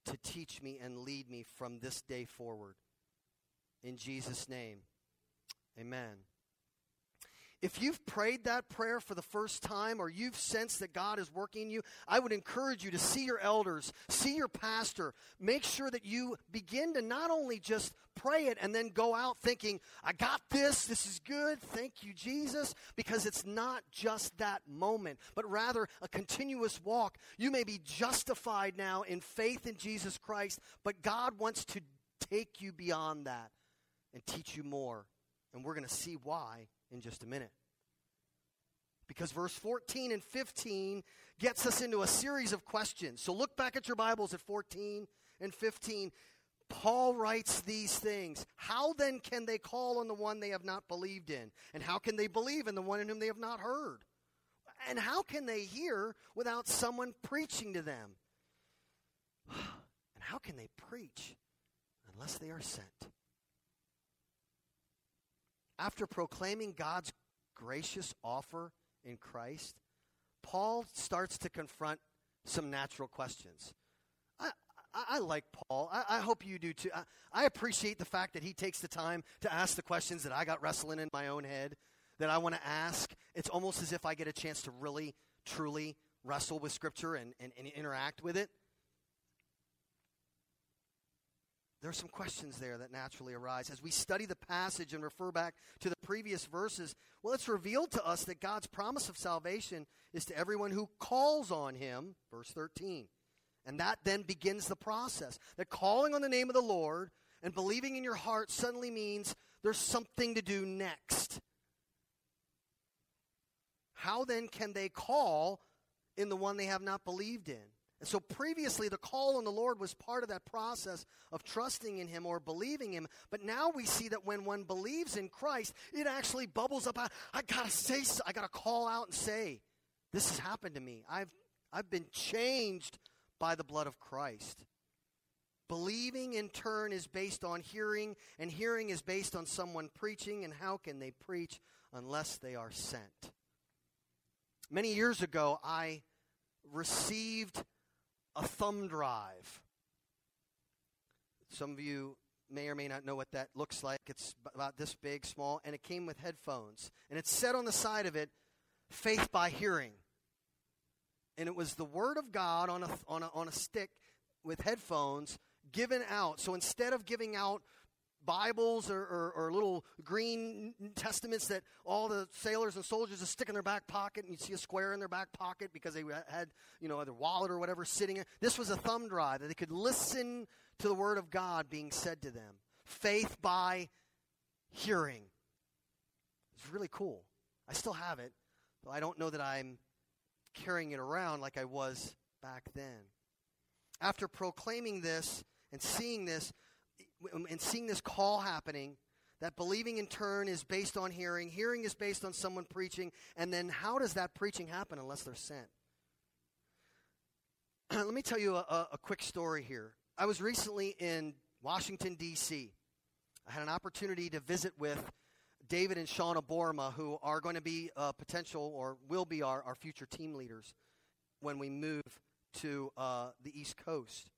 [0.06, 2.76] to teach me and lead me from this day forward.
[3.84, 4.80] In Jesus' name,
[5.80, 6.27] amen.
[7.62, 11.34] If you've prayed that prayer for the first time or you've sensed that God is
[11.34, 15.16] working in you, I would encourage you to see your elders, see your pastor.
[15.40, 19.40] Make sure that you begin to not only just pray it and then go out
[19.40, 24.62] thinking, I got this, this is good, thank you, Jesus, because it's not just that
[24.68, 27.18] moment, but rather a continuous walk.
[27.40, 31.82] You may be justified now in faith in Jesus Christ, but God wants to
[32.30, 33.50] take you beyond that
[34.14, 35.06] and teach you more.
[35.54, 37.52] And we're going to see why in just a minute.
[39.08, 41.04] Because verse 14 and 15
[41.40, 43.22] gets us into a series of questions.
[43.22, 45.08] So look back at your Bibles at 14
[45.40, 46.12] and 15.
[46.70, 48.46] Paul writes these things.
[48.56, 51.52] How then can they call on the one they have not believed in?
[51.74, 54.00] And how can they believe in the one in whom they have not heard?
[54.90, 58.12] And how can they hear without someone preaching to them?
[60.16, 61.38] And how can they preach
[62.14, 63.08] unless they are sent?
[65.80, 67.12] After proclaiming God's
[67.56, 68.72] gracious offer
[69.04, 69.76] in Christ,
[70.44, 72.00] Paul starts to confront
[72.46, 73.74] some natural questions.
[74.40, 74.52] I,
[74.94, 75.90] I, I like Paul.
[75.92, 76.90] I, I, hope you do too.
[77.34, 80.46] I, appreciate the fact that he takes the time to ask the questions that I
[80.46, 81.76] got wrestling in my own head
[82.20, 83.14] that I want to ask.
[83.36, 85.14] It's almost as if I get a chance to really,
[85.46, 88.50] truly wrestle with Scripture and, and, and interact with it.
[91.88, 93.70] There are some questions there that naturally arise.
[93.70, 97.92] As we study the passage and refer back to the previous verses, well, it's revealed
[97.92, 102.50] to us that God's promise of salvation is to everyone who calls on him, verse
[102.50, 103.08] 13.
[103.66, 105.40] And that then begins the process.
[105.56, 107.10] That calling on the name of the Lord
[107.42, 111.40] and believing in your heart suddenly means there's something to do next.
[113.94, 115.62] How then can they call
[116.18, 117.77] in the one they have not believed in?
[118.00, 121.98] And so previously, the call on the Lord was part of that process of trusting
[121.98, 123.08] in Him or believing Him.
[123.32, 127.00] But now we see that when one believes in Christ, it actually bubbles up.
[127.00, 129.62] I, gotta say, I gotta call out and say,
[130.14, 131.04] "This has happened to me.
[131.10, 131.32] I've
[131.74, 133.00] I've been changed
[133.40, 134.64] by the blood of Christ."
[135.68, 140.46] Believing in turn is based on hearing, and hearing is based on someone preaching.
[140.46, 141.60] And how can they preach
[141.92, 143.32] unless they are sent?
[144.70, 146.04] Many years ago, I
[146.72, 147.64] received
[148.38, 149.62] a thumb drive.
[151.50, 152.16] Some of you
[152.50, 154.02] may or may not know what that looks like.
[154.08, 156.92] It's about this big, small, and it came with headphones.
[157.10, 158.30] And it said on the side of it,
[158.90, 159.92] faith by hearing.
[161.38, 163.90] And it was the Word of God on a, on a, on a stick
[164.44, 165.38] with headphones
[165.72, 166.40] given out.
[166.40, 167.62] So instead of giving out
[168.28, 173.48] Bibles or, or, or, little green testaments that all the sailors and soldiers would stick
[173.48, 176.04] in their back pocket, and you'd see a square in their back pocket because they
[176.28, 176.50] had,
[176.82, 178.18] you know, their wallet or whatever sitting.
[178.18, 178.26] In.
[178.42, 180.46] This was a thumb drive that they could listen
[180.80, 182.60] to the Word of God being said to them.
[182.84, 183.88] Faith by
[184.70, 185.24] hearing.
[186.56, 187.24] It's really cool.
[187.70, 188.34] I still have it,
[188.84, 189.80] though I don't know that I'm
[190.54, 193.08] carrying it around like I was back then.
[194.02, 196.54] After proclaiming this and seeing this,
[197.50, 198.98] and seeing this call happening,
[199.42, 203.54] that believing in turn is based on hearing, hearing is based on someone preaching, and
[203.54, 205.68] then how does that preaching happen unless they're sent?
[207.94, 209.94] Let me tell you a, a, quick story here.
[210.18, 212.72] I was recently in Washington, D.C.
[213.48, 215.02] I had an opportunity to visit with
[215.70, 219.62] David and Shauna Borma, who are going to be uh, potential or will be our,
[219.64, 220.74] our future team leaders
[221.40, 222.04] when we move
[222.56, 224.32] to uh, the East Coast.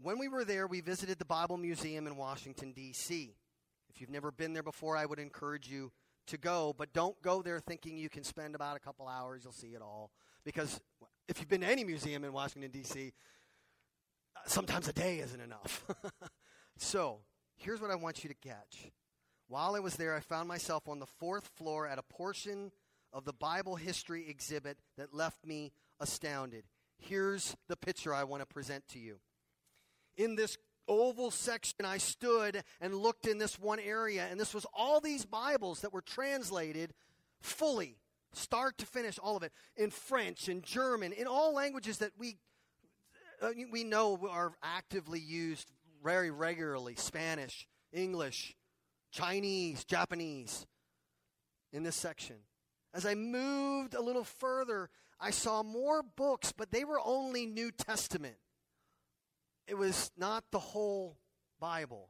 [0.00, 3.34] When we were there, we visited the Bible Museum in Washington, D.C.
[3.90, 5.90] If you've never been there before, I would encourage you
[6.28, 9.52] to go, but don't go there thinking you can spend about a couple hours, you'll
[9.52, 10.12] see it all.
[10.44, 10.80] Because
[11.26, 13.12] if you've been to any museum in Washington, D.C.,
[14.46, 15.84] sometimes a day isn't enough.
[16.78, 17.18] so,
[17.56, 18.92] here's what I want you to catch.
[19.48, 22.70] While I was there, I found myself on the fourth floor at a portion
[23.12, 26.64] of the Bible history exhibit that left me astounded.
[26.98, 29.18] Here's the picture I want to present to you
[30.18, 34.66] in this oval section, I stood and looked in this one area, and this was
[34.74, 36.92] all these Bibles that were translated
[37.40, 37.96] fully,
[38.32, 42.36] start to finish, all of it, in French and German, in all languages that we
[43.40, 45.70] uh, we know are actively used
[46.02, 48.56] very regularly Spanish, English,
[49.12, 50.66] Chinese, Japanese
[51.72, 52.36] in this section.
[52.92, 57.70] as I moved a little further, I saw more books, but they were only New
[57.70, 58.36] Testament.
[59.68, 61.18] It was not the whole
[61.60, 62.08] Bible.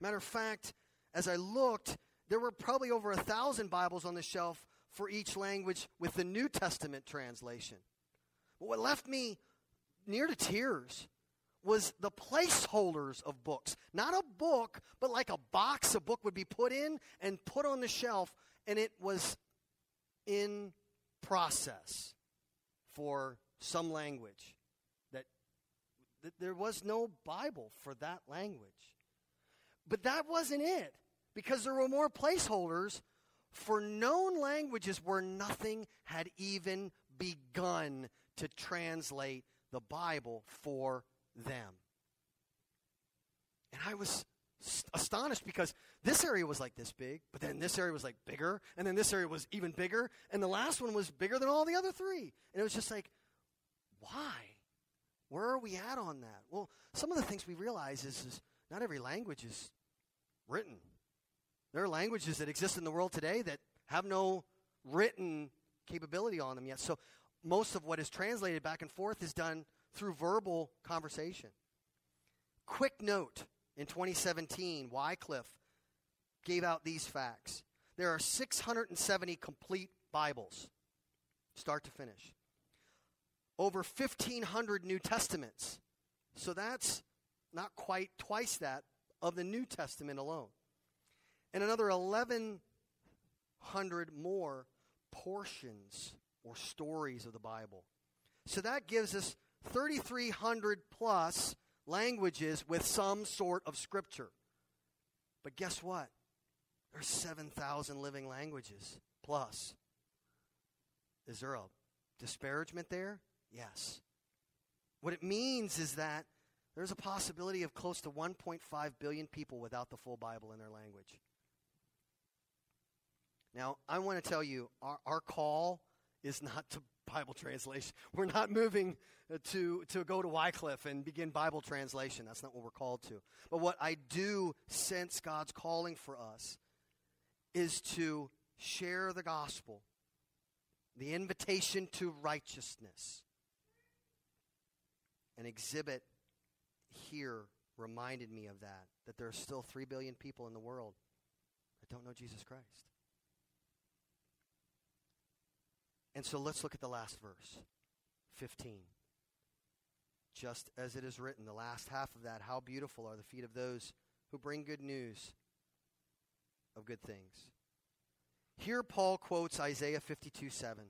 [0.00, 0.74] Matter of fact,
[1.14, 1.96] as I looked,
[2.28, 6.24] there were probably over a thousand Bibles on the shelf for each language with the
[6.24, 7.78] New Testament translation.
[8.60, 9.38] But what left me
[10.06, 11.08] near to tears
[11.64, 13.76] was the placeholders of books.
[13.94, 17.64] Not a book, but like a box a book would be put in and put
[17.64, 18.34] on the shelf,
[18.66, 19.38] and it was
[20.26, 20.72] in
[21.22, 22.14] process
[22.92, 24.54] for some language.
[26.38, 28.96] There was no Bible for that language.
[29.88, 30.94] But that wasn't it,
[31.34, 33.00] because there were more placeholders
[33.50, 41.04] for known languages where nothing had even begun to translate the Bible for
[41.36, 41.78] them.
[43.72, 44.24] And I was
[44.94, 48.60] astonished because this area was like this big, but then this area was like bigger,
[48.76, 51.64] and then this area was even bigger, and the last one was bigger than all
[51.64, 52.32] the other three.
[52.54, 53.10] And it was just like,
[54.00, 54.51] why?
[55.32, 56.42] Where are we at on that?
[56.50, 59.70] Well, some of the things we realize is, is not every language is
[60.46, 60.74] written.
[61.72, 64.44] There are languages that exist in the world today that have no
[64.84, 65.48] written
[65.86, 66.80] capability on them yet.
[66.80, 66.98] So
[67.42, 69.64] most of what is translated back and forth is done
[69.94, 71.48] through verbal conversation.
[72.66, 75.48] Quick note in 2017, Wycliffe
[76.44, 77.62] gave out these facts.
[77.96, 80.68] There are 670 complete Bibles,
[81.56, 82.34] start to finish.
[83.58, 85.78] Over 1,500 New Testaments.
[86.34, 87.02] So that's
[87.52, 88.82] not quite twice that
[89.20, 90.48] of the New Testament alone.
[91.52, 94.66] And another 1,100 more
[95.10, 97.84] portions or stories of the Bible.
[98.46, 99.36] So that gives us
[99.68, 101.54] 3,300 plus
[101.86, 104.30] languages with some sort of scripture.
[105.44, 106.08] But guess what?
[106.92, 109.74] There's 7,000 living languages plus.
[111.26, 111.62] Is there a
[112.18, 113.20] disparagement there?
[113.52, 114.00] Yes.
[115.00, 116.24] What it means is that
[116.74, 120.70] there's a possibility of close to 1.5 billion people without the full Bible in their
[120.70, 121.20] language.
[123.54, 125.80] Now, I want to tell you, our, our call
[126.22, 127.92] is not to Bible translation.
[128.14, 128.96] We're not moving
[129.32, 132.24] uh, to, to go to Wycliffe and begin Bible translation.
[132.24, 133.20] That's not what we're called to.
[133.50, 136.56] But what I do sense God's calling for us
[137.54, 139.82] is to share the gospel,
[140.96, 143.22] the invitation to righteousness.
[145.38, 146.02] And exhibit
[146.90, 147.42] here
[147.78, 150.94] reminded me of that, that there are still 3 billion people in the world
[151.80, 152.86] that don't know Jesus Christ.
[156.14, 157.58] And so let's look at the last verse,
[158.36, 158.80] 15.
[160.34, 163.44] Just as it is written, the last half of that, how beautiful are the feet
[163.44, 163.92] of those
[164.30, 165.32] who bring good news
[166.76, 167.50] of good things.
[168.56, 170.84] Here, Paul quotes Isaiah 52 7.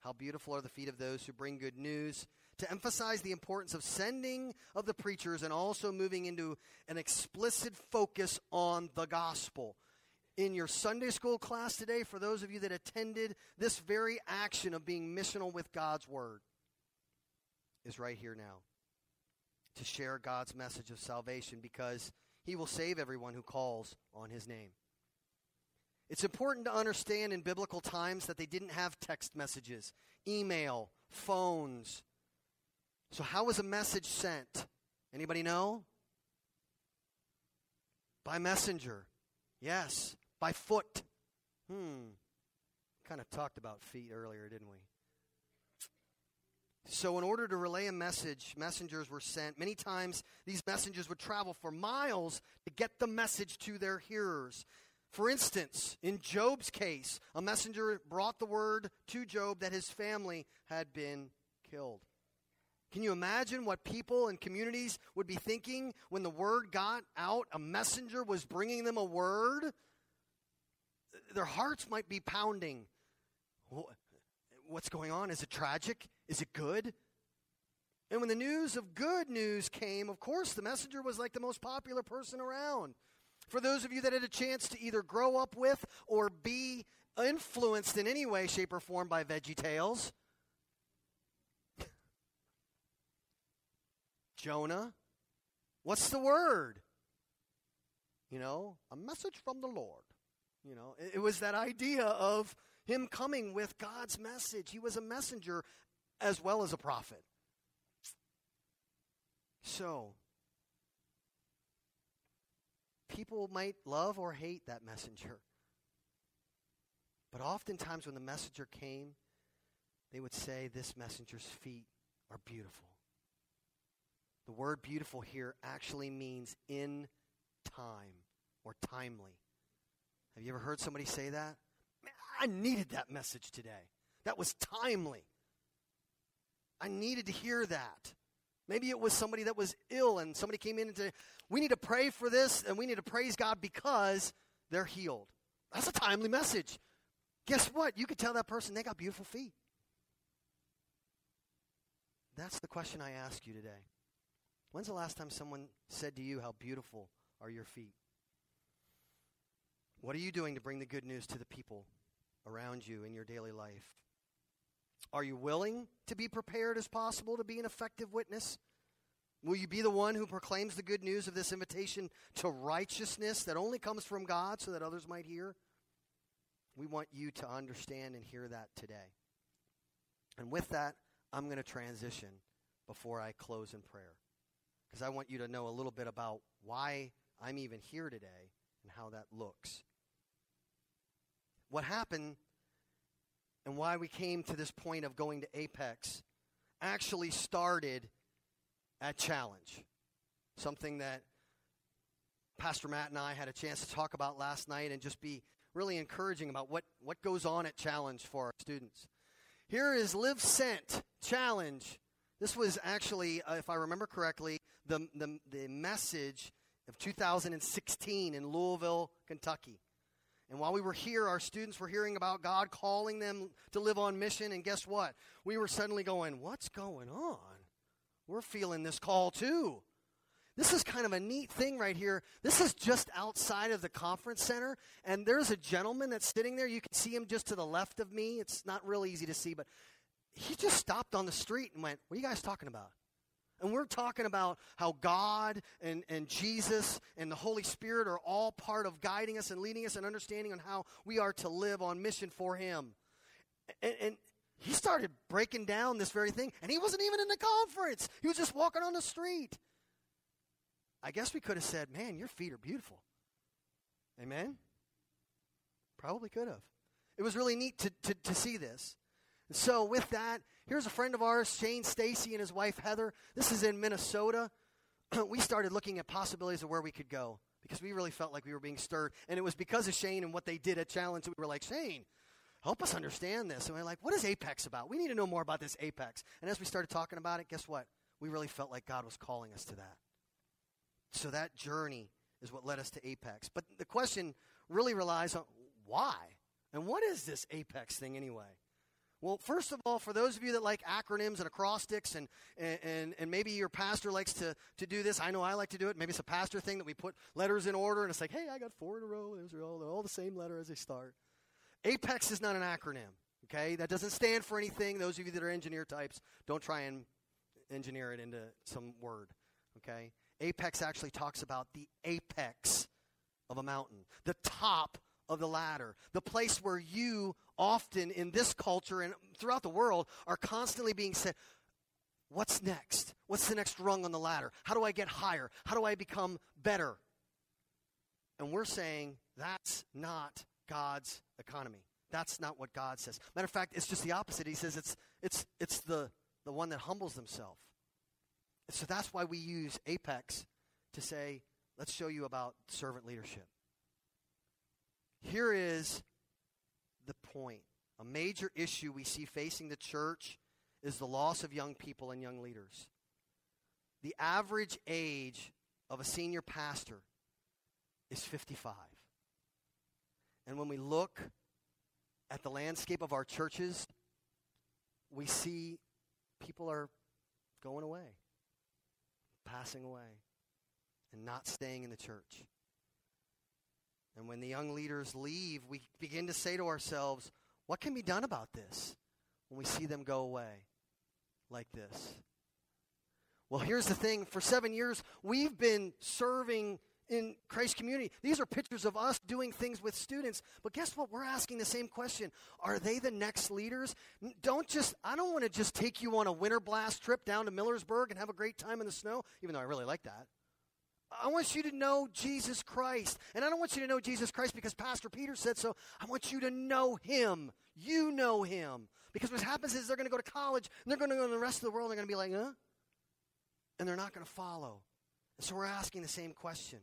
[0.00, 2.26] How beautiful are the feet of those who bring good news,
[2.58, 6.56] to emphasize the importance of sending of the preachers and also moving into
[6.88, 9.76] an explicit focus on the gospel
[10.38, 14.72] in your Sunday school class today, for those of you that attended, this very action
[14.72, 16.40] of being missional with God's Word
[17.84, 18.62] is right here now.
[19.76, 22.12] To share God's message of salvation because
[22.44, 24.70] He will save everyone who calls on His name.
[26.08, 29.92] It's important to understand in biblical times that they didn't have text messages,
[30.26, 32.02] email, phones.
[33.12, 34.66] So how was a message sent?
[35.14, 35.84] Anybody know?
[38.24, 39.06] By messenger.
[39.60, 41.02] Yes by foot.
[41.70, 42.12] Hmm.
[43.06, 44.78] Kind of talked about feet earlier, didn't we?
[46.90, 49.58] So, in order to relay a message, messengers were sent.
[49.58, 54.64] Many times, these messengers would travel for miles to get the message to their hearers.
[55.10, 60.46] For instance, in Job's case, a messenger brought the word to Job that his family
[60.66, 61.30] had been
[61.70, 62.00] killed.
[62.92, 67.46] Can you imagine what people and communities would be thinking when the word got out?
[67.52, 69.72] A messenger was bringing them a word
[71.34, 72.84] their hearts might be pounding.
[74.66, 75.30] What's going on?
[75.30, 76.08] Is it tragic?
[76.28, 76.92] Is it good?
[78.10, 81.40] And when the news of good news came, of course, the messenger was like the
[81.40, 82.94] most popular person around.
[83.48, 86.86] For those of you that had a chance to either grow up with or be
[87.22, 90.12] influenced in any way, shape, or form by Veggie Tales,
[94.38, 94.94] Jonah,
[95.82, 96.80] what's the word?
[98.30, 100.04] You know, a message from the Lord.
[100.64, 102.54] You know, it, it was that idea of
[102.86, 104.70] him coming with God's message.
[104.70, 105.64] He was a messenger
[106.20, 107.22] as well as a prophet.
[109.62, 110.14] So,
[113.08, 115.38] people might love or hate that messenger.
[117.32, 119.14] But oftentimes when the messenger came,
[120.12, 121.86] they would say, This messenger's feet
[122.30, 122.84] are beautiful.
[124.48, 127.06] The word beautiful here actually means in
[127.76, 128.24] time
[128.64, 129.36] or timely.
[130.34, 131.56] Have you ever heard somebody say that?
[132.02, 133.90] Man, I needed that message today.
[134.24, 135.22] That was timely.
[136.80, 138.14] I needed to hear that.
[138.68, 141.12] Maybe it was somebody that was ill and somebody came in and said,
[141.50, 144.32] We need to pray for this and we need to praise God because
[144.70, 145.26] they're healed.
[145.74, 146.78] That's a timely message.
[147.46, 147.98] Guess what?
[147.98, 149.52] You could tell that person they got beautiful feet.
[152.34, 153.84] That's the question I ask you today.
[154.72, 157.08] When's the last time someone said to you, How beautiful
[157.40, 157.94] are your feet?
[160.00, 161.84] What are you doing to bring the good news to the people
[162.46, 163.92] around you in your daily life?
[165.12, 168.58] Are you willing to be prepared as possible to be an effective witness?
[169.42, 173.44] Will you be the one who proclaims the good news of this invitation to righteousness
[173.44, 175.54] that only comes from God so that others might hear?
[176.76, 179.14] We want you to understand and hear that today.
[180.38, 180.94] And with that,
[181.32, 182.28] I'm going to transition
[182.86, 184.14] before I close in prayer.
[184.90, 187.12] Because I want you to know a little bit about why
[187.42, 189.84] I'm even here today and how that looks.
[191.70, 192.36] What happened
[193.66, 196.22] and why we came to this point of going to Apex
[196.80, 198.08] actually started
[199.00, 199.84] at Challenge.
[200.56, 201.22] Something that
[202.58, 205.42] Pastor Matt and I had a chance to talk about last night and just be
[205.74, 209.06] really encouraging about what, what goes on at Challenge for our students.
[209.68, 212.00] Here is Live Sent Challenge.
[212.40, 216.52] This was actually, uh, if I remember correctly, the, the, the message
[216.88, 219.80] of 2016 in Louisville, Kentucky.
[220.50, 223.98] And while we were here, our students were hearing about God calling them to live
[223.98, 224.52] on mission.
[224.52, 225.14] And guess what?
[225.44, 227.38] We were suddenly going, What's going on?
[228.26, 229.82] We're feeling this call too.
[230.56, 232.22] This is kind of a neat thing right here.
[232.42, 236.66] This is just outside of the conference center, and there's a gentleman that's sitting there.
[236.66, 238.40] You can see him just to the left of me.
[238.40, 239.68] It's not real easy to see, but
[240.38, 242.90] he just stopped on the street and went, What are you guys talking about?
[243.60, 248.52] And we're talking about how God and, and Jesus and the Holy Spirit are all
[248.52, 251.82] part of guiding us and leading us and understanding on how we are to live
[251.82, 252.94] on mission for Him.
[253.82, 254.16] And, and
[254.58, 258.08] he started breaking down this very thing, and he wasn't even in the conference.
[258.22, 259.56] He was just walking on the street.
[261.02, 263.02] I guess we could have said, Man, your feet are beautiful.
[264.20, 264.56] Amen?
[265.96, 266.62] Probably could have.
[267.16, 268.96] It was really neat to, to, to see this.
[269.52, 273.14] So, with that, here's a friend of ours, Shane Stacy, and his wife Heather.
[273.34, 274.50] This is in Minnesota.
[275.28, 278.44] we started looking at possibilities of where we could go because we really felt like
[278.44, 279.12] we were being stirred.
[279.28, 281.62] And it was because of Shane and what they did at Challenge we were like,
[281.62, 282.04] Shane,
[282.62, 283.66] help us understand this.
[283.66, 284.90] And we are like, what is Apex about?
[284.90, 286.24] We need to know more about this Apex.
[286.42, 287.86] And as we started talking about it, guess what?
[288.20, 289.96] We really felt like God was calling us to that.
[291.12, 292.10] So that journey
[292.42, 293.48] is what led us to Apex.
[293.48, 294.34] But the question
[294.68, 295.44] really relies on
[295.86, 296.14] why?
[296.72, 298.44] And what is this Apex thing anyway?
[299.20, 303.14] Well, first of all, for those of you that like acronyms and acrostics, and, and,
[303.18, 305.88] and maybe your pastor likes to, to do this, I know I like to do
[305.88, 305.96] it.
[305.96, 308.46] Maybe it's a pastor thing that we put letters in order, and it's like, hey,
[308.50, 309.34] I got four in a row.
[309.44, 311.14] Israel, they're all the same letter as they start.
[311.84, 313.10] Apex is not an acronym,
[313.46, 313.74] okay?
[313.74, 314.98] That doesn't stand for anything.
[314.98, 317.04] Those of you that are engineer types, don't try and
[317.72, 319.28] engineer it into some word,
[319.78, 320.12] okay?
[320.40, 322.86] Apex actually talks about the apex
[323.50, 324.98] of a mountain, the top
[325.28, 330.06] of the ladder, the place where you often in this culture and throughout the world
[330.26, 331.34] are constantly being said,
[332.30, 333.14] What's next?
[333.26, 334.52] What's the next rung on the ladder?
[334.64, 335.50] How do I get higher?
[335.64, 336.98] How do I become better?
[338.38, 341.84] And we're saying that's not God's economy.
[342.10, 343.18] That's not what God says.
[343.34, 344.46] Matter of fact, it's just the opposite.
[344.46, 346.10] He says it's, it's, it's the,
[346.44, 347.58] the one that humbles himself.
[348.70, 350.46] so that's why we use Apex
[350.94, 351.42] to say,
[351.78, 353.46] let's show you about servant leadership.
[355.20, 356.02] Here is
[357.06, 357.62] the point.
[358.00, 360.38] A major issue we see facing the church
[360.82, 362.86] is the loss of young people and young leaders.
[364.02, 365.52] The average age
[365.90, 367.00] of a senior pastor
[368.10, 368.74] is 55.
[370.46, 371.20] And when we look
[372.30, 373.86] at the landscape of our churches,
[375.10, 375.78] we see
[376.44, 376.88] people are
[377.62, 378.14] going away,
[379.44, 380.20] passing away,
[381.12, 382.44] and not staying in the church.
[384.18, 387.30] And when the young leaders leave, we begin to say to ourselves,
[387.66, 388.96] what can be done about this
[389.48, 390.66] when we see them go away
[391.50, 392.14] like this?
[393.48, 398.10] Well, here's the thing for seven years, we've been serving in Christ community.
[398.22, 400.42] These are pictures of us doing things with students.
[400.62, 401.10] But guess what?
[401.10, 402.32] We're asking the same question.
[402.60, 403.94] Are they the next leaders?
[404.42, 407.46] Don't just, I don't want to just take you on a winter blast trip down
[407.46, 410.02] to Millersburg and have a great time in the snow, even though I really like
[410.02, 410.26] that.
[411.22, 413.18] I want you to know Jesus Christ.
[413.34, 415.74] And I don't want you to know Jesus Christ because Pastor Peter said so.
[416.00, 417.50] I want you to know him.
[417.74, 418.88] You know him.
[419.12, 421.26] Because what happens is they're going to go to college and they're going to go
[421.26, 422.52] to the rest of the world and they're going to be like, huh?
[423.78, 424.82] And they're not going to follow.
[425.38, 426.80] And so we're asking the same question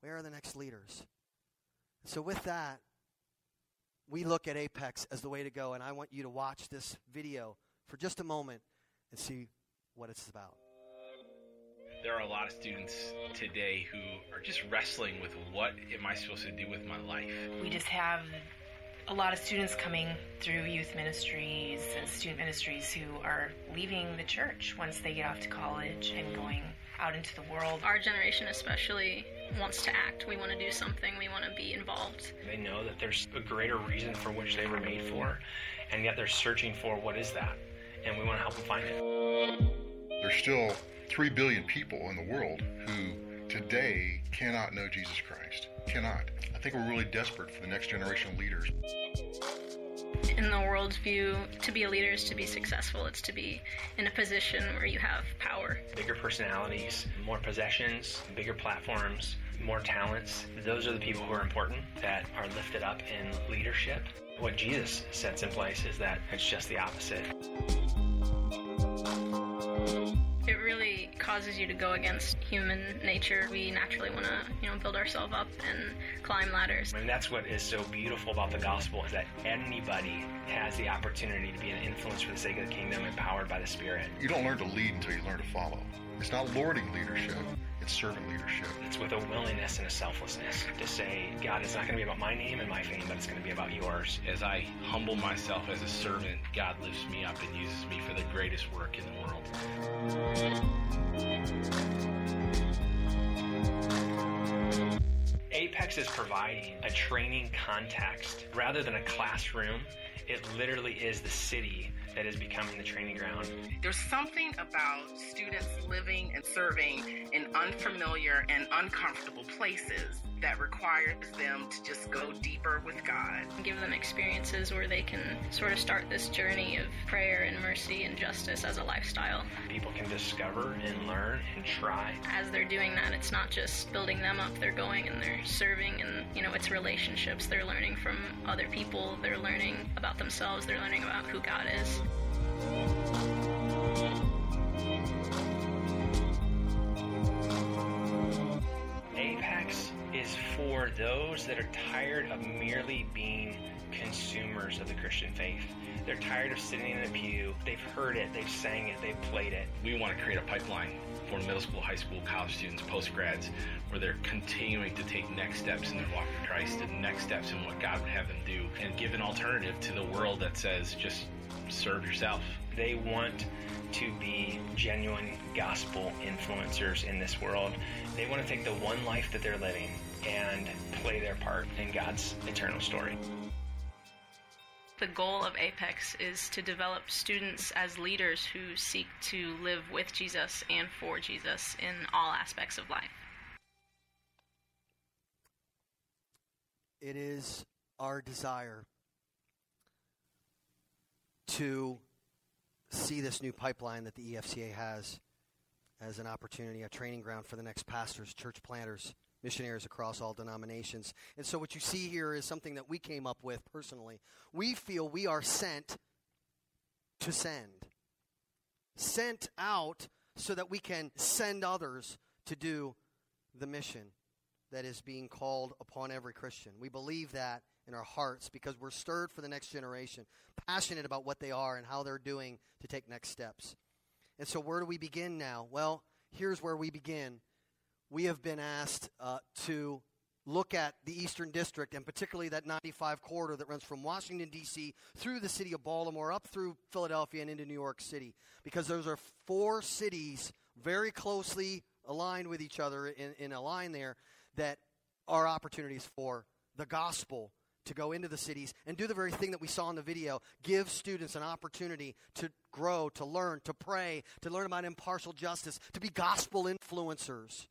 [0.00, 1.04] Where are the next leaders?
[2.04, 2.80] So, with that,
[4.08, 5.72] we look at Apex as the way to go.
[5.72, 7.56] And I want you to watch this video
[7.88, 8.60] for just a moment
[9.10, 9.48] and see
[9.94, 10.54] what it's about
[12.06, 13.98] there are a lot of students today who
[14.32, 17.28] are just wrestling with what am I supposed to do with my life.
[17.60, 18.20] We just have
[19.08, 20.06] a lot of students coming
[20.40, 25.40] through youth ministries and student ministries who are leaving the church once they get off
[25.40, 26.62] to college and going
[27.00, 27.80] out into the world.
[27.82, 29.26] Our generation, especially,
[29.58, 30.26] wants to act.
[30.28, 31.12] We want to do something.
[31.18, 32.34] We want to be involved.
[32.48, 35.40] They know that there's a greater reason for which they were made for,
[35.90, 37.58] and yet they're searching for what is that,
[38.04, 40.22] and we want to help them find it.
[40.22, 40.70] There's still
[41.08, 43.12] 3 billion people in the world who
[43.48, 45.68] today cannot know Jesus Christ.
[45.86, 46.30] Cannot.
[46.54, 48.70] I think we're really desperate for the next generation of leaders.
[50.36, 53.06] In the world's view, to be a leader is to be successful.
[53.06, 53.60] It's to be
[53.98, 55.78] in a position where you have power.
[55.94, 60.46] Bigger personalities, more possessions, bigger platforms, more talents.
[60.64, 64.02] Those are the people who are important that are lifted up in leadership.
[64.38, 67.24] What Jesus sets in place is that it's just the opposite
[71.36, 73.48] causes you to go against human nature.
[73.50, 75.92] We naturally want to, you know, build ourselves up and
[76.22, 76.94] climb ladders.
[76.94, 81.52] And that's what is so beautiful about the gospel is that anybody has the opportunity
[81.52, 84.06] to be an influence for the sake of the kingdom, empowered by the Spirit.
[84.20, 85.80] You don't learn to lead until you learn to follow.
[86.20, 87.36] It's not lording leadership.
[87.80, 88.66] It's servant leadership.
[88.84, 92.02] It's with a willingness and a selflessness to say, God, it's not going to be
[92.02, 94.18] about my name and my fame, but it's going to be about yours.
[94.26, 98.14] As I humble myself as a servant, God lifts me up and uses me for
[98.14, 99.44] the greatest work in the world.
[105.52, 109.80] Apex is providing a training context rather than a classroom.
[110.28, 113.48] It literally is the city that is becoming the training ground.
[113.82, 121.66] There's something about students living and serving in unfamiliar and uncomfortable places that requires them
[121.70, 123.46] to just go deeper with God.
[123.62, 125.20] Give them experiences where they can
[125.50, 129.42] sort of start this journey of prayer and mercy and justice as a lifestyle.
[129.68, 132.14] People can discover and learn and try.
[132.32, 136.00] As they're doing that, it's not just building them up, they're going and they're serving
[136.00, 137.46] and, you know, it's relationships.
[137.46, 138.16] They're learning from
[138.46, 142.02] other people, they're learning about themselves, they're learning about who God is.
[149.16, 153.56] Apex is for those that are tired of merely being
[154.02, 155.62] consumers of the Christian faith.
[156.04, 157.54] They're tired of sitting in a pew.
[157.64, 159.66] They've heard it, they've sang it, they've played it.
[159.82, 160.90] We want to create a pipeline
[161.28, 163.48] for middle school, high school, college students, postgrads,
[163.90, 167.50] where they're continuing to take next steps in their walk with Christ and next steps
[167.50, 170.56] in what God would have them do and give an alternative to the world that
[170.56, 171.26] says just
[171.68, 172.42] serve yourself.
[172.76, 173.46] They want
[173.92, 177.72] to be genuine gospel influencers in this world.
[178.14, 179.90] They want to take the one life that they're living
[180.26, 183.16] and play their part in God's eternal story.
[184.98, 190.10] The goal of Apex is to develop students as leaders who seek to live with
[190.10, 193.10] Jesus and for Jesus in all aspects of life.
[197.02, 197.66] It is
[197.98, 198.84] our desire
[201.48, 201.98] to
[202.90, 205.20] see this new pipeline that the EFCA has
[206.00, 209.14] as an opportunity, a training ground for the next pastors, church planters,
[209.46, 211.14] missionaries across all denominations.
[211.36, 214.18] And so, what you see here is something that we came up with personally.
[214.52, 215.98] We feel we are sent
[217.20, 217.86] to send,
[218.96, 222.96] sent out so that we can send others to do
[223.56, 224.08] the mission
[224.72, 226.72] that is being called upon every Christian.
[226.80, 230.26] We believe that in our hearts because we're stirred for the next generation,
[230.66, 233.76] passionate about what they are and how they're doing to take next steps.
[234.40, 235.68] And so, where do we begin now?
[235.70, 237.38] Well, here's where we begin.
[238.10, 240.00] We have been asked uh, to
[240.46, 244.94] look at the Eastern District and particularly that 95 corridor that runs from Washington, D.C.
[245.16, 248.34] through the city of Baltimore, up through Philadelphia, and into New York City.
[248.62, 253.90] Because those are four cities very closely aligned with each other in, in a line
[253.90, 254.16] there
[254.54, 254.78] that
[255.26, 256.46] are opportunities for
[256.76, 257.50] the gospel
[257.86, 260.02] to go into the cities and do the very thing that we saw in the
[260.02, 265.32] video give students an opportunity to grow, to learn, to pray, to learn about impartial
[265.32, 267.66] justice, to be gospel influencers.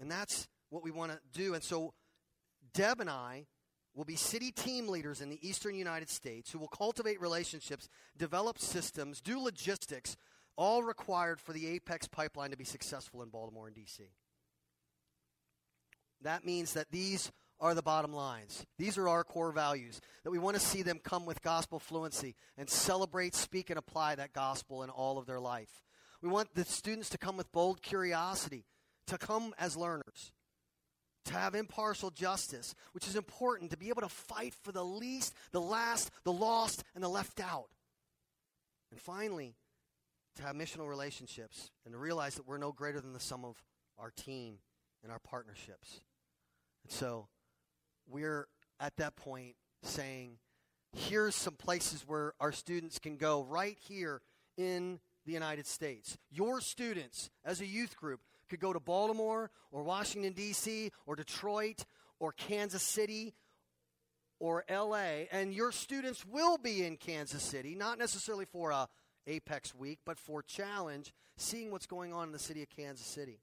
[0.00, 1.54] And that's what we want to do.
[1.54, 1.92] And so,
[2.74, 3.46] Deb and I
[3.94, 8.58] will be city team leaders in the eastern United States who will cultivate relationships, develop
[8.58, 10.16] systems, do logistics,
[10.56, 14.04] all required for the Apex pipeline to be successful in Baltimore and D.C.
[16.22, 17.30] That means that these
[17.60, 18.64] are the bottom lines.
[18.78, 20.00] These are our core values.
[20.24, 24.14] That we want to see them come with gospel fluency and celebrate, speak, and apply
[24.14, 25.82] that gospel in all of their life.
[26.22, 28.64] We want the students to come with bold curiosity,
[29.08, 30.32] to come as learners,
[31.26, 35.34] to have impartial justice, which is important, to be able to fight for the least,
[35.52, 37.68] the last, the lost, and the left out.
[38.90, 39.54] And finally,
[40.36, 43.56] to have missional relationships and to realize that we're no greater than the sum of
[43.98, 44.58] our team
[45.02, 46.00] and our partnerships.
[46.84, 47.28] And so
[48.08, 48.46] we're
[48.80, 50.38] at that point saying,
[50.92, 54.22] here's some places where our students can go right here
[54.56, 56.16] in the United States.
[56.30, 61.84] Your students, as a youth group, could go to Baltimore or Washington, D.C., or Detroit
[62.20, 63.34] or Kansas City
[64.40, 68.88] or LA, and your students will be in Kansas City, not necessarily for a
[69.26, 73.40] Apex week, but for challenge, seeing what's going on in the city of Kansas City.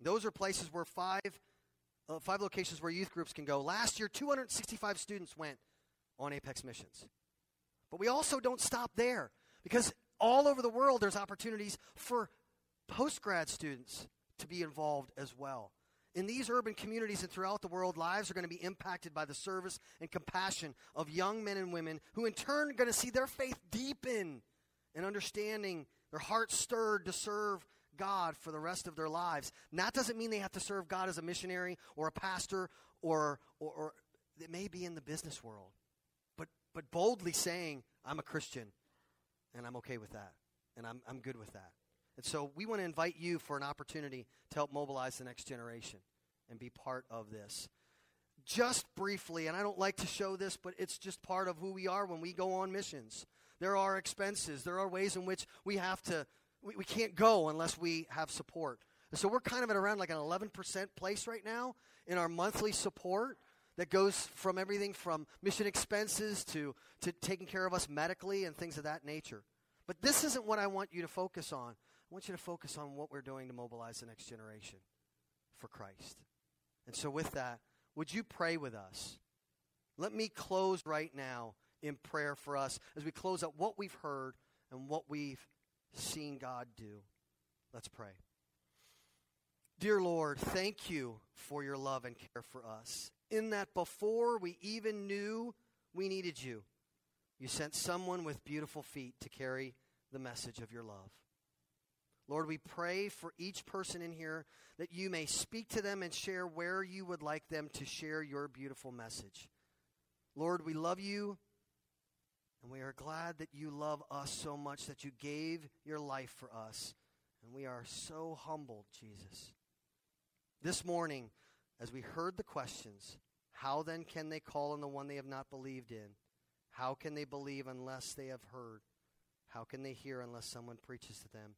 [0.00, 1.40] Those are places where five,
[2.08, 3.60] uh, five locations where youth groups can go.
[3.60, 5.58] Last year, 265 students went
[6.18, 7.06] on Apex missions.
[7.90, 9.30] But we also don't stop there
[9.62, 12.30] because all over the world there's opportunities for
[12.88, 14.08] post grad students
[14.38, 15.72] to be involved as well.
[16.14, 19.24] In these urban communities and throughout the world, lives are going to be impacted by
[19.24, 22.94] the service and compassion of young men and women who, in turn, are going to
[22.94, 24.42] see their faith deepen
[24.94, 27.64] and understanding, their hearts stirred to serve
[27.96, 29.52] God for the rest of their lives.
[29.70, 32.70] And that doesn't mean they have to serve God as a missionary or a pastor
[33.02, 33.92] or, or, or
[34.40, 35.72] it may be in the business world.
[36.36, 38.72] But, but boldly saying, I'm a Christian
[39.54, 40.32] and I'm okay with that
[40.76, 41.70] and I'm, I'm good with that.
[42.18, 45.44] And so we want to invite you for an opportunity to help mobilize the next
[45.44, 46.00] generation
[46.50, 47.68] and be part of this.
[48.44, 51.72] Just briefly, and I don't like to show this, but it's just part of who
[51.72, 53.24] we are when we go on missions.
[53.60, 56.26] There are expenses, there are ways in which we have to,
[56.60, 58.80] we, we can't go unless we have support.
[59.12, 61.76] And so we're kind of at around like an 11% place right now
[62.08, 63.38] in our monthly support
[63.76, 68.56] that goes from everything from mission expenses to, to taking care of us medically and
[68.56, 69.44] things of that nature.
[69.86, 71.76] But this isn't what I want you to focus on.
[72.10, 74.78] I want you to focus on what we're doing to mobilize the next generation
[75.58, 76.16] for Christ.
[76.86, 77.60] And so, with that,
[77.94, 79.18] would you pray with us?
[79.98, 83.96] Let me close right now in prayer for us as we close out what we've
[84.02, 84.34] heard
[84.70, 85.46] and what we've
[85.94, 87.02] seen God do.
[87.74, 88.12] Let's pray.
[89.80, 93.10] Dear Lord, thank you for your love and care for us.
[93.30, 95.54] In that before we even knew
[95.94, 96.62] we needed you,
[97.38, 99.74] you sent someone with beautiful feet to carry
[100.10, 101.10] the message of your love.
[102.28, 104.44] Lord, we pray for each person in here
[104.78, 108.22] that you may speak to them and share where you would like them to share
[108.22, 109.48] your beautiful message.
[110.36, 111.38] Lord, we love you,
[112.62, 116.32] and we are glad that you love us so much that you gave your life
[116.36, 116.94] for us.
[117.42, 119.54] And we are so humbled, Jesus.
[120.62, 121.30] This morning,
[121.80, 123.18] as we heard the questions,
[123.52, 126.16] how then can they call on the one they have not believed in?
[126.70, 128.82] How can they believe unless they have heard?
[129.48, 131.54] How can they hear unless someone preaches to them?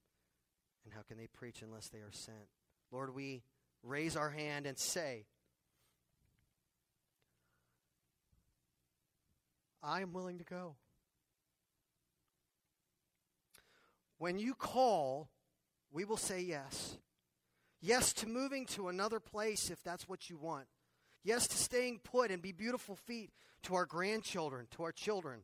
[0.85, 2.49] And how can they preach unless they are sent?
[2.91, 3.43] Lord, we
[3.83, 5.27] raise our hand and say,
[9.83, 10.77] I am willing to go.
[14.19, 15.31] When you call,
[15.91, 16.99] we will say yes.
[17.81, 20.67] Yes to moving to another place if that's what you want.
[21.25, 23.31] Yes to staying put and be beautiful feet
[23.63, 25.41] to our grandchildren, to our children,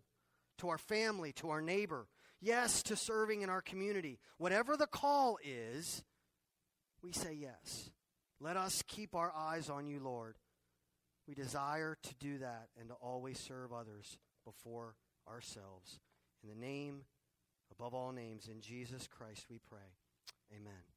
[0.58, 2.06] to our family, to our neighbor,
[2.40, 4.18] yes to serving in our community.
[4.38, 6.04] Whatever the call is,
[7.02, 7.90] we say yes.
[8.40, 10.36] Let us keep our eyes on you, Lord.
[11.26, 14.94] We desire to do that and to always serve others before
[15.28, 15.98] ourselves.
[16.42, 17.02] In the name
[17.72, 19.96] above all names, in Jesus Christ we pray.
[20.54, 20.95] Amen.